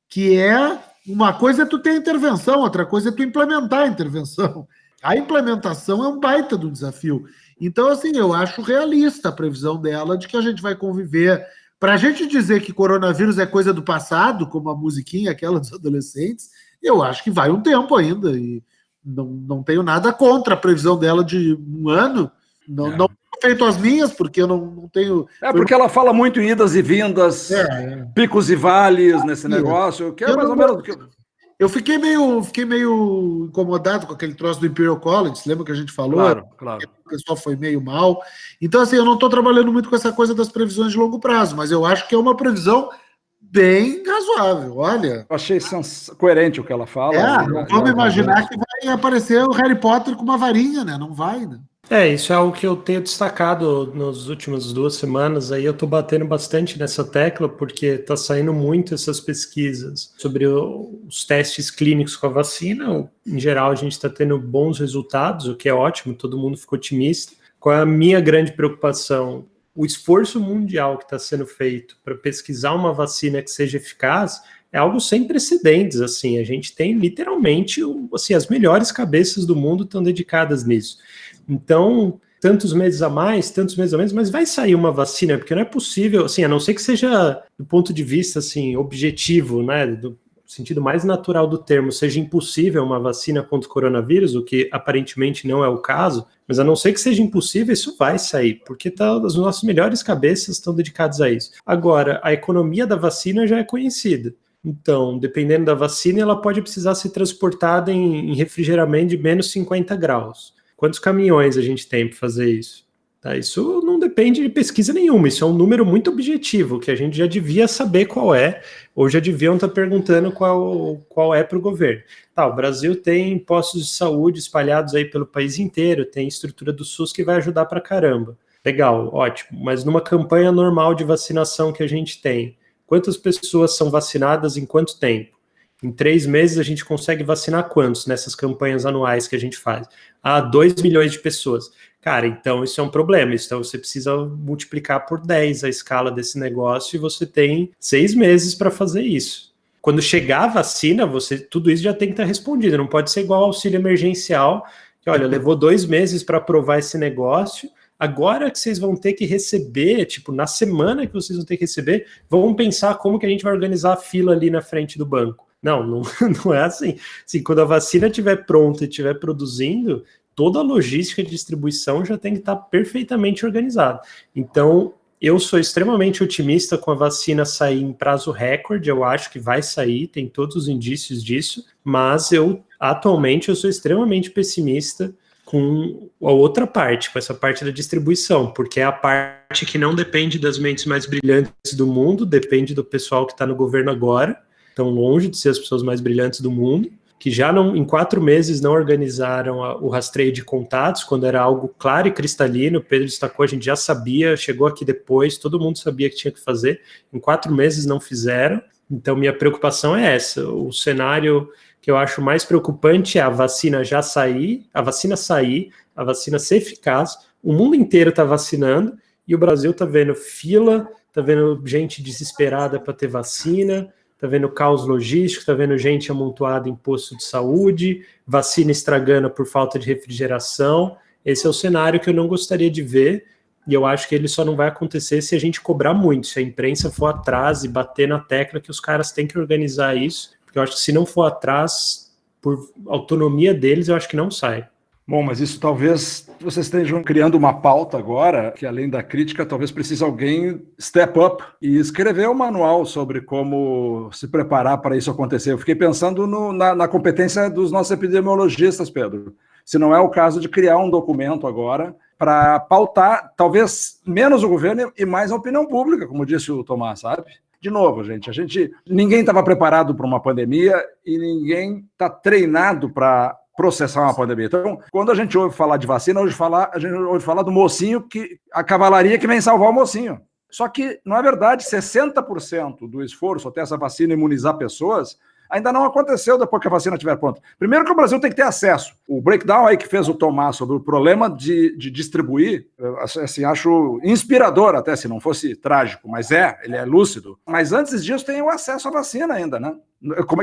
[0.09, 4.67] que é uma coisa é tu ter intervenção, outra coisa é tu implementar a intervenção.
[5.03, 7.27] A implementação é um baita do desafio.
[7.61, 11.47] Então, assim, eu acho realista a previsão dela de que a gente vai conviver.
[11.79, 15.73] Para a gente dizer que coronavírus é coisa do passado, como a musiquinha aquela dos
[15.73, 16.49] adolescentes,
[16.83, 18.31] eu acho que vai um tempo ainda.
[18.33, 18.63] E
[19.05, 22.31] não, não tenho nada contra a previsão dela de um ano.
[22.67, 22.97] Não, é.
[22.97, 25.27] não feito as minhas, porque eu não, não tenho.
[25.43, 28.07] É porque ela fala muito em idas e vindas, é, é.
[28.15, 30.83] picos e vales nesse negócio, que é eu mais ou menos.
[31.59, 35.77] Eu fiquei meio, fiquei meio incomodado com aquele troço do Imperial College, lembra que a
[35.77, 36.15] gente falou?
[36.15, 36.89] Claro, claro.
[37.07, 38.21] O pessoal foi meio mal.
[38.61, 41.57] Então, assim, eu não estou trabalhando muito com essa coisa das previsões de longo prazo,
[41.57, 42.91] mas eu acho que é uma previsão
[43.41, 45.27] bem razoável, olha.
[45.31, 45.59] Eu achei
[46.19, 47.15] coerente o que ela fala.
[47.15, 50.99] É, não vamos imaginar que vai aparecer o Harry Potter com uma varinha, né?
[50.99, 51.61] Não vai, né?
[51.91, 55.53] É, isso é algo que eu tenho destacado nas últimas duas semanas.
[55.53, 61.25] Aí eu estou batendo bastante nessa tecla, porque está saindo muito essas pesquisas sobre os
[61.27, 63.11] testes clínicos com a vacina.
[63.27, 66.79] Em geral, a gente está tendo bons resultados, o que é ótimo, todo mundo ficou
[66.79, 67.35] otimista.
[67.61, 69.47] Qual é a minha grande preocupação?
[69.75, 74.41] O esforço mundial que está sendo feito para pesquisar uma vacina que seja eficaz
[74.75, 76.01] é algo sem precedentes.
[76.01, 77.81] Assim, a gente tem literalmente
[78.13, 80.99] assim, as melhores cabeças do mundo estão dedicadas nisso.
[81.49, 85.55] Então, tantos meses a mais, tantos meses a menos, mas vai sair uma vacina, porque
[85.55, 89.63] não é possível, assim, a não ser que seja do ponto de vista assim objetivo,
[89.63, 94.45] né, do sentido mais natural do termo, seja impossível uma vacina contra o coronavírus, o
[94.45, 98.19] que aparentemente não é o caso, mas a não ser que seja impossível, isso vai
[98.19, 101.53] sair, porque tá, as nossas melhores cabeças estão dedicadas a isso.
[101.65, 104.35] Agora, a economia da vacina já é conhecida.
[104.65, 109.95] Então, dependendo da vacina, ela pode precisar ser transportada em, em refrigeramento de menos 50
[109.97, 110.55] graus.
[110.77, 112.85] Quantos caminhões a gente tem para fazer isso?
[113.25, 116.95] Tá, isso não depende de pesquisa nenhuma, isso é um número muito objetivo, que a
[116.95, 118.61] gente já devia saber qual é,
[118.95, 122.03] ou já deviam estar tá perguntando qual, qual é para o governo.
[122.35, 126.85] Tá, o Brasil tem postos de saúde espalhados aí pelo país inteiro, tem estrutura do
[126.85, 128.37] SUS que vai ajudar para caramba.
[128.63, 132.59] Legal, ótimo, mas numa campanha normal de vacinação que a gente tem,
[132.95, 135.37] quantas pessoas são vacinadas em quanto tempo?
[135.83, 139.89] Em três meses a gente consegue vacinar quantos nessas campanhas anuais que a gente faz?
[140.23, 141.73] Ah, 2 milhões de pessoas.
[142.01, 143.35] Cara, então isso é um problema.
[143.35, 148.55] Então você precisa multiplicar por 10 a escala desse negócio e você tem seis meses
[148.55, 149.53] para fazer isso.
[149.83, 152.79] Quando chegar a vacina, você tudo isso já tem que estar respondido.
[152.79, 154.65] Não pode ser igual ao auxílio emergencial,
[155.01, 157.69] que olha, levou dois meses para aprovar esse negócio.
[157.99, 161.65] Agora que vocês vão ter que receber, tipo, na semana que vocês vão ter que
[161.65, 165.07] receber, vamos pensar como que a gente vai organizar a fila ali na frente do
[165.07, 165.47] banco.
[165.63, 166.03] Não, não,
[166.45, 166.99] não é assim.
[167.25, 167.43] assim.
[167.43, 172.35] Quando a vacina estiver pronta e estiver produzindo, toda a logística de distribuição já tem
[172.35, 174.01] que estar perfeitamente organizada.
[174.35, 179.39] Então, eu sou extremamente otimista com a vacina sair em prazo recorde, eu acho que
[179.39, 185.15] vai sair, tem todos os indícios disso, mas eu atualmente eu sou extremamente pessimista
[185.55, 189.95] com a outra parte, com essa parte da distribuição, porque é a parte que não
[189.95, 194.37] depende das mentes mais brilhantes do mundo, depende do pessoal que está no governo agora,
[194.69, 196.91] estão longe de ser as pessoas mais brilhantes do mundo,
[197.21, 201.41] que já não, em quatro meses não organizaram a, o rastreio de contatos, quando era
[201.41, 202.83] algo claro e cristalino.
[202.83, 206.41] Pedro destacou, a gente já sabia, chegou aqui depois, todo mundo sabia que tinha que
[206.41, 206.81] fazer.
[207.13, 208.61] Em quatro meses não fizeram.
[208.91, 210.47] Então, minha preocupação é essa.
[210.49, 211.49] O cenário
[211.85, 216.39] que eu acho mais preocupante é a vacina já sair, a vacina sair, a vacina
[216.39, 217.15] ser eficaz.
[217.43, 218.97] O mundo inteiro está vacinando
[219.29, 224.49] e o Brasil está vendo fila, está vendo gente desesperada para ter vacina, está vendo
[224.49, 229.87] caos logístico, está vendo gente amontoada em posto de saúde, vacina estragando por falta de
[229.87, 230.97] refrigeração.
[231.23, 233.27] Esse é o cenário que eu não gostaria de ver,
[233.69, 236.39] e eu acho que ele só não vai acontecer se a gente cobrar muito, se
[236.39, 240.34] a imprensa for atrás e bater na tecla que os caras têm que organizar isso,
[240.59, 244.69] eu acho que se não for atrás, por autonomia deles, eu acho que não sai.
[245.07, 249.71] Bom, mas isso talvez vocês estejam criando uma pauta agora, que além da crítica, talvez
[249.71, 255.53] precise alguém step up e escrever um manual sobre como se preparar para isso acontecer.
[255.53, 259.37] Eu fiquei pensando no, na, na competência dos nossos epidemiologistas, Pedro.
[259.63, 264.49] Se não é o caso de criar um documento agora para pautar, talvez menos o
[264.49, 267.25] governo e mais a opinião pública, como disse o Tomás, sabe?
[267.65, 272.91] De novo, gente, a gente ninguém estava preparado para uma pandemia e ninguém está treinado
[272.91, 274.45] para processar uma pandemia.
[274.45, 277.51] Então, quando a gente ouve falar de vacina, hoje falar, a gente ouve falar do
[277.51, 280.21] mocinho que a cavalaria que vem salvar o mocinho.
[280.51, 285.19] Só que não é verdade, 60% do esforço até essa vacina imunizar pessoas
[285.55, 287.41] ainda não aconteceu depois que a vacina estiver pronta.
[287.59, 288.95] Primeiro que o Brasil tem que ter acesso.
[289.09, 292.67] O breakdown aí que fez o Tomás sobre o problema de, de distribuir,
[293.01, 297.39] assim, acho inspirador até, se não fosse trágico, mas é, ele é lúcido.
[297.47, 299.75] Mas antes disso tem o acesso à vacina ainda, né?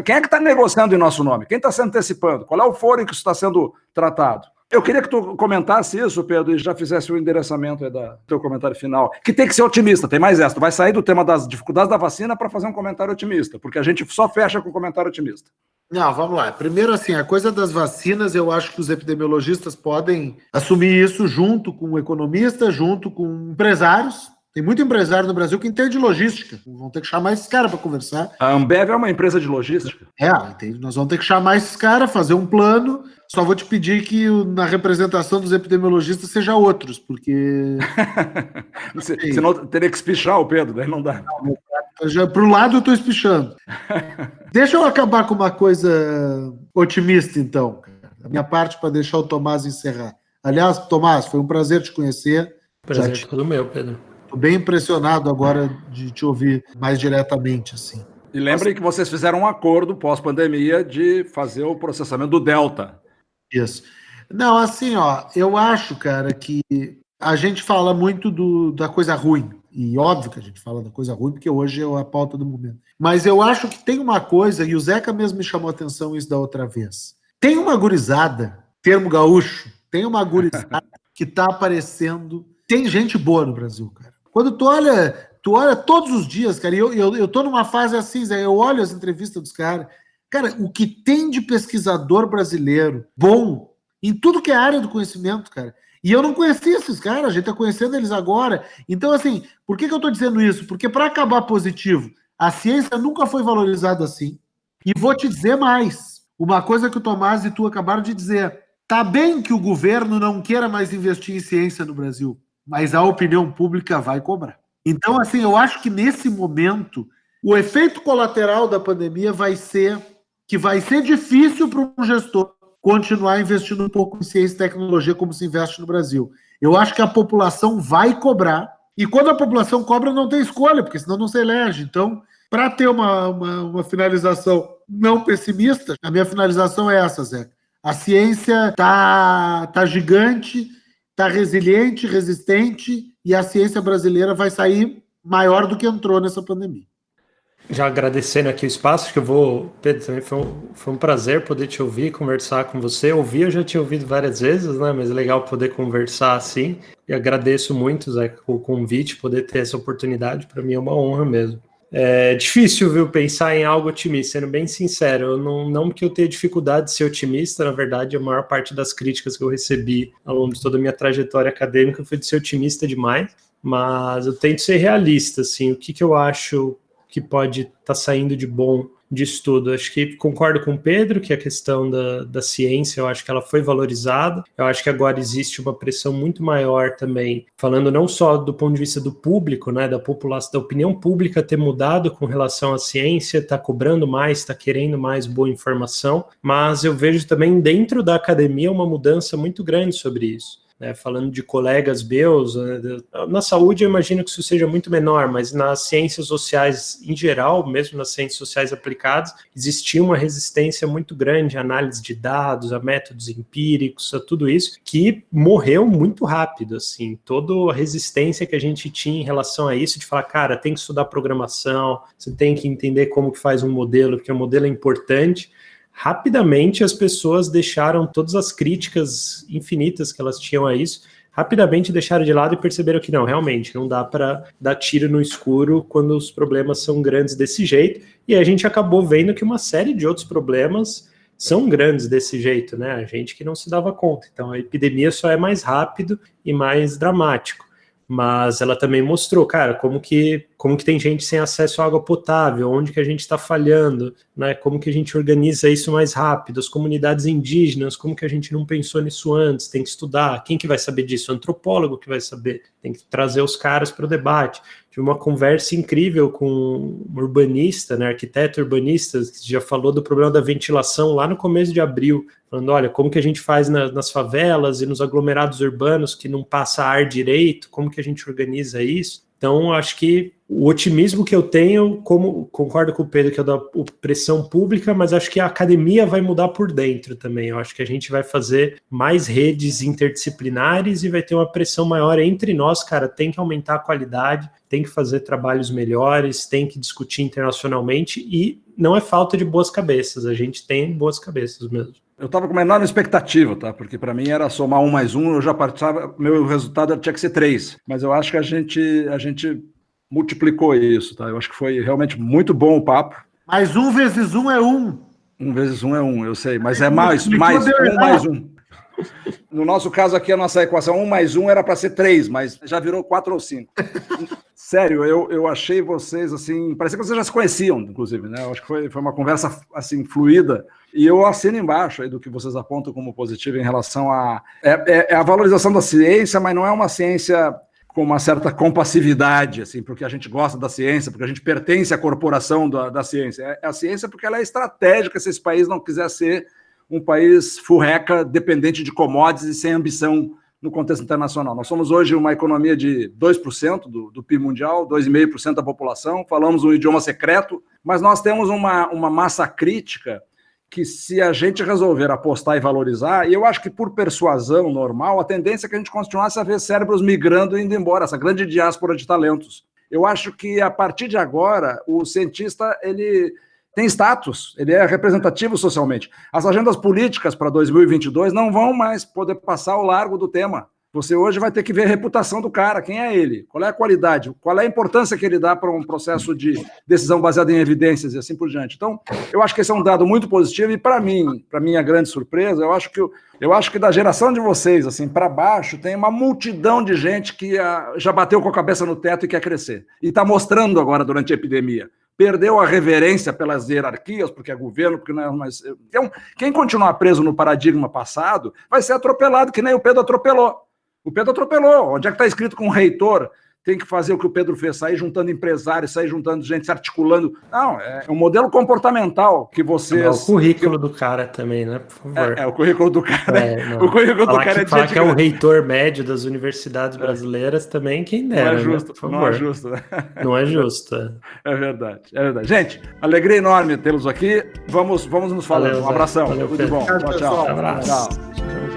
[0.06, 1.46] Quem é que está negociando em nosso nome?
[1.46, 2.46] Quem está se antecipando?
[2.46, 4.48] Qual é o foro em que isso está sendo tratado?
[4.72, 8.76] Eu queria que tu comentasse isso, Pedro, e já fizesse o endereçamento do teu comentário
[8.76, 9.12] final.
[9.24, 10.56] Que tem que ser otimista, tem mais essa.
[10.56, 13.78] Tu vai sair do tema das dificuldades da vacina para fazer um comentário otimista, porque
[13.78, 15.52] a gente só fecha com comentário otimista.
[15.92, 16.50] Não, vamos lá.
[16.54, 21.74] Primeiro, assim, a coisa das vacinas, eu acho que os epidemiologistas podem assumir isso junto
[21.74, 26.60] com economistas, junto com empresários, tem muito empresário no Brasil que entende logística.
[26.66, 28.32] Vão ter que chamar esses caras para conversar.
[28.38, 30.06] A Ambev é uma empresa de logística?
[30.20, 30.78] É, entende?
[30.78, 33.04] Nós vamos ter que chamar esses caras, fazer um plano.
[33.30, 37.78] Só vou te pedir que na representação dos epidemiologistas seja outros, porque.
[38.94, 41.24] você, senão teria que espichar o Pedro, daí não dá.
[42.34, 43.56] Para o lado eu estou espichando.
[44.52, 47.82] Deixa eu acabar com uma coisa otimista, então.
[48.22, 50.14] A minha parte para deixar o Tomás encerrar.
[50.44, 52.54] Aliás, Tomás, foi um prazer te conhecer.
[52.86, 53.28] Prazer te...
[53.28, 54.11] todo meu, Pedro.
[54.32, 58.06] Estou bem impressionado agora de te ouvir mais diretamente, assim.
[58.34, 62.98] E lembrem que vocês fizeram um acordo pós-pandemia de fazer o processamento do Delta.
[63.52, 63.84] Isso.
[64.32, 66.62] Não, assim, ó, eu acho, cara, que
[67.20, 69.50] a gente fala muito do, da coisa ruim.
[69.70, 72.46] E óbvio que a gente fala da coisa ruim, porque hoje é a pauta do
[72.46, 72.80] momento.
[72.98, 76.16] Mas eu acho que tem uma coisa, e o Zeca mesmo me chamou a atenção
[76.16, 77.16] isso da outra vez.
[77.38, 82.46] Tem uma gurizada, termo gaúcho, tem uma gurizada que está aparecendo.
[82.66, 84.11] Tem gente boa no Brasil, cara.
[84.32, 87.66] Quando tu olha, tu olha todos os dias, cara, e eu, eu, eu tô numa
[87.66, 89.88] fase assim, Zé, eu olho as entrevistas dos caras,
[90.30, 95.52] cara, o que tem de pesquisador brasileiro bom em tudo que é área do conhecimento,
[95.52, 95.76] cara.
[96.04, 98.66] E eu não conhecia esses caras, a gente tá conhecendo eles agora.
[98.90, 100.66] Então, assim, por que, que eu tô dizendo isso?
[100.66, 102.10] Porque para acabar positivo,
[102.40, 104.40] a ciência nunca foi valorizada assim.
[104.84, 106.22] E vou te dizer mais.
[106.40, 108.64] Uma coisa que o Tomás e tu acabaram de dizer.
[108.88, 113.04] Tá bem que o governo não queira mais investir em ciência no Brasil mas a
[113.04, 114.58] opinião pública vai cobrar.
[114.86, 117.08] Então, assim, eu acho que nesse momento,
[117.44, 120.00] o efeito colateral da pandemia vai ser
[120.48, 122.52] que vai ser difícil para um gestor
[122.82, 126.32] continuar investindo um pouco em ciência e tecnologia como se investe no Brasil.
[126.60, 130.84] Eu acho que a população vai cobrar, e quando a população cobra, não tem escolha,
[130.84, 131.84] porque senão não se elege.
[131.84, 137.50] Então, para ter uma, uma, uma, finalização não pessimista, a minha finalização é essa, Zé.
[137.82, 140.70] A ciência está tá gigante,
[141.22, 146.84] está resiliente, resistente e a ciência brasileira vai sair maior do que entrou nessa pandemia.
[147.70, 151.46] Já agradecendo aqui o espaço, que eu vou, Pedro, também foi um, foi um prazer
[151.46, 153.14] poder te ouvir, conversar com você.
[153.14, 154.92] Ouvir eu já tinha ouvido várias vezes, né?
[154.92, 156.80] Mas é legal poder conversar assim.
[157.08, 160.48] E agradeço muito, Zé, o convite, poder ter essa oportunidade.
[160.48, 161.62] Para mim é uma honra mesmo.
[161.94, 165.38] É difícil, viu, pensar em algo otimista, sendo bem sincero.
[165.38, 168.94] Não, não que eu tenha dificuldade de ser otimista, na verdade, a maior parte das
[168.94, 172.38] críticas que eu recebi ao longo de toda a minha trajetória acadêmica foi de ser
[172.38, 176.78] otimista demais, mas eu tento ser realista, assim, o que, que eu acho
[177.10, 179.74] que pode estar tá saindo de bom de estudo.
[179.74, 183.30] Acho que concordo com o Pedro que a questão da, da ciência, eu acho que
[183.30, 184.44] ela foi valorizada.
[184.58, 188.74] Eu acho que agora existe uma pressão muito maior também, falando não só do ponto
[188.74, 192.78] de vista do público, né, da população, da opinião pública ter mudado com relação à
[192.78, 198.16] ciência, está cobrando mais, está querendo mais boa informação, mas eu vejo também dentro da
[198.16, 202.82] academia uma mudança muito grande sobre isso né, falando de colegas meus, né,
[203.30, 207.70] na saúde eu imagino que isso seja muito menor, mas nas ciências sociais em geral,
[207.70, 212.80] mesmo nas ciências sociais aplicadas, existia uma resistência muito grande à análise de dados, a
[212.80, 218.60] métodos empíricos, a tudo isso, que morreu muito rápido, assim, toda a resistência que a
[218.60, 222.56] gente tinha em relação a isso, de falar, cara, tem que estudar programação, você tem
[222.56, 225.52] que entender como que faz um modelo, porque o modelo é importante,
[226.04, 232.26] rapidamente as pessoas deixaram todas as críticas infinitas que elas tinham a isso, rapidamente deixaram
[232.26, 236.18] de lado e perceberam que não, realmente, não dá para dar tiro no escuro quando
[236.18, 238.04] os problemas são grandes desse jeito.
[238.28, 242.76] E a gente acabou vendo que uma série de outros problemas são grandes desse jeito,
[242.76, 242.94] né?
[242.94, 244.28] A gente que não se dava conta.
[244.34, 247.71] Então a epidemia só é mais rápido e mais dramático
[248.14, 252.04] mas ela também mostrou, cara, como que, como que tem gente sem acesso à água
[252.04, 254.54] potável, onde que a gente está falhando, né?
[254.54, 258.52] Como que a gente organiza isso mais rápido, as comunidades indígenas, como que a gente
[258.52, 261.32] não pensou nisso antes, tem que estudar, quem que vai saber disso?
[261.32, 264.62] O antropólogo que vai saber, tem que trazer os caras para o debate.
[264.92, 270.30] Tive uma conversa incrível com um urbanista, né, arquiteto urbanista, que já falou do problema
[270.30, 273.90] da ventilação lá no começo de abril, falando, olha, como que a gente faz na,
[273.90, 278.30] nas favelas e nos aglomerados urbanos que não passa ar direito, como que a gente
[278.30, 279.24] organiza isso?
[279.38, 283.44] Então, acho que o otimismo que eu tenho, como concordo com o Pedro que é
[283.44, 283.58] da
[284.02, 287.48] pressão pública, mas acho que a academia vai mudar por dentro também.
[287.48, 291.86] Eu acho que a gente vai fazer mais redes interdisciplinares e vai ter uma pressão
[291.86, 293.08] maior entre nós, cara.
[293.08, 298.62] Tem que aumentar a qualidade, tem que fazer trabalhos melhores, tem que discutir internacionalmente e
[298.78, 300.26] não é falta de boas cabeças.
[300.26, 301.94] A gente tem boas cabeças mesmo.
[302.20, 303.72] Eu estava com uma enorme expectativa, tá?
[303.72, 307.20] Porque para mim era somar um mais um, eu já participava, meu resultado tinha que
[307.20, 307.78] ser três.
[307.88, 309.64] Mas eu acho que a gente, a gente
[310.12, 311.26] multiplicou isso, tá?
[311.26, 313.16] Eu acho que foi realmente muito bom o papo.
[313.48, 315.00] Mas um vezes um é um.
[315.40, 318.52] Um vezes um é um, eu sei, mas é mais, mais um mais um.
[319.50, 322.60] No nosso caso aqui, a nossa equação um mais um era para ser três, mas
[322.64, 323.72] já virou quatro ou cinco.
[324.54, 328.44] Sério, eu, eu achei vocês assim, parecia que vocês já se conheciam, inclusive, né?
[328.44, 330.66] Eu acho que foi, foi uma conversa assim fluida.
[330.94, 334.42] E eu assino embaixo aí do que vocês apontam como positivo em relação a.
[334.64, 337.54] É, é, é a valorização da ciência, mas não é uma ciência
[337.94, 341.94] com uma certa compassividade, assim, porque a gente gosta da ciência, porque a gente pertence
[341.94, 343.44] à corporação da, da ciência.
[343.44, 346.48] É, é a ciência porque ela é estratégica se esse país não quiser ser
[346.90, 351.56] um país furreca, dependente de commodities e sem ambição no contexto internacional.
[351.56, 356.64] Nós somos hoje uma economia de 2% do, do PIB mundial, 2,5% da população, falamos
[356.64, 360.22] um idioma secreto, mas nós temos uma, uma massa crítica
[360.72, 365.26] que se a gente resolver apostar e valorizar, eu acho que por persuasão normal, a
[365.26, 368.46] tendência é que a gente continuasse a ver cérebros migrando e indo embora, essa grande
[368.46, 369.66] diáspora de talentos.
[369.92, 373.34] Eu acho que a partir de agora, o cientista ele
[373.76, 376.10] tem status, ele é representativo socialmente.
[376.32, 380.70] As agendas políticas para 2022 não vão mais poder passar ao largo do tema.
[380.94, 383.70] Você hoje vai ter que ver a reputação do cara, quem é ele, qual é
[383.70, 386.54] a qualidade, qual é a importância que ele dá para um processo de
[386.86, 388.76] decisão baseada em evidências e assim por diante.
[388.76, 389.00] Então,
[389.32, 392.10] eu acho que esse é um dado muito positivo e para mim, para minha grande
[392.10, 393.00] surpresa, eu acho que
[393.40, 397.36] eu acho que da geração de vocês assim para baixo tem uma multidão de gente
[397.38, 400.78] que ah, já bateu com a cabeça no teto e quer crescer e está mostrando
[400.78, 405.32] agora durante a epidemia perdeu a reverência pelas hierarquias, porque é governo, porque não é
[405.32, 405.64] mais.
[405.90, 410.56] Então, quem continuar preso no paradigma passado vai ser atropelado, que nem o Pedro atropelou.
[411.04, 411.96] O Pedro atropelou.
[411.96, 413.30] Onde é que está escrito com o reitor
[413.64, 416.72] tem que fazer o que o Pedro fez, sair juntando empresários, sair juntando gente, se
[416.72, 417.34] articulando.
[417.52, 420.02] Não, é um modelo comportamental que vocês.
[420.02, 421.80] É o currículo do cara também, né?
[421.80, 422.38] Por favor.
[422.38, 423.40] É, é o currículo do cara.
[423.40, 426.24] É, o currículo falar do cara que, é falar que é o reitor médio das
[426.24, 427.00] universidades é.
[427.00, 428.54] brasileiras também, quem dera.
[428.54, 428.94] Não é justo, né?
[428.94, 429.20] por favor.
[429.20, 429.70] Não é justo.
[429.70, 429.84] Né?
[430.24, 430.96] Não é justo.
[431.46, 432.48] É verdade, é verdade.
[432.48, 434.44] Gente, alegria enorme tê-los aqui.
[434.68, 435.74] Vamos, vamos nos falando.
[435.74, 436.28] Valeu, um abração.
[436.28, 436.76] Valeu, Tudo Pedro.
[436.76, 436.86] bom.
[436.86, 437.46] Tchau, tchau.
[437.46, 438.10] Um abraço.
[438.10, 438.71] Tchau.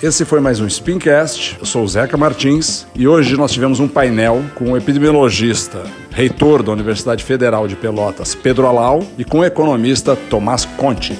[0.00, 1.56] Esse foi mais um Spincast.
[1.58, 5.82] Eu sou o Zeca Martins e hoje nós tivemos um painel com o epidemiologista,
[6.12, 11.18] reitor da Universidade Federal de Pelotas, Pedro Alau, e com o economista Tomás Conte.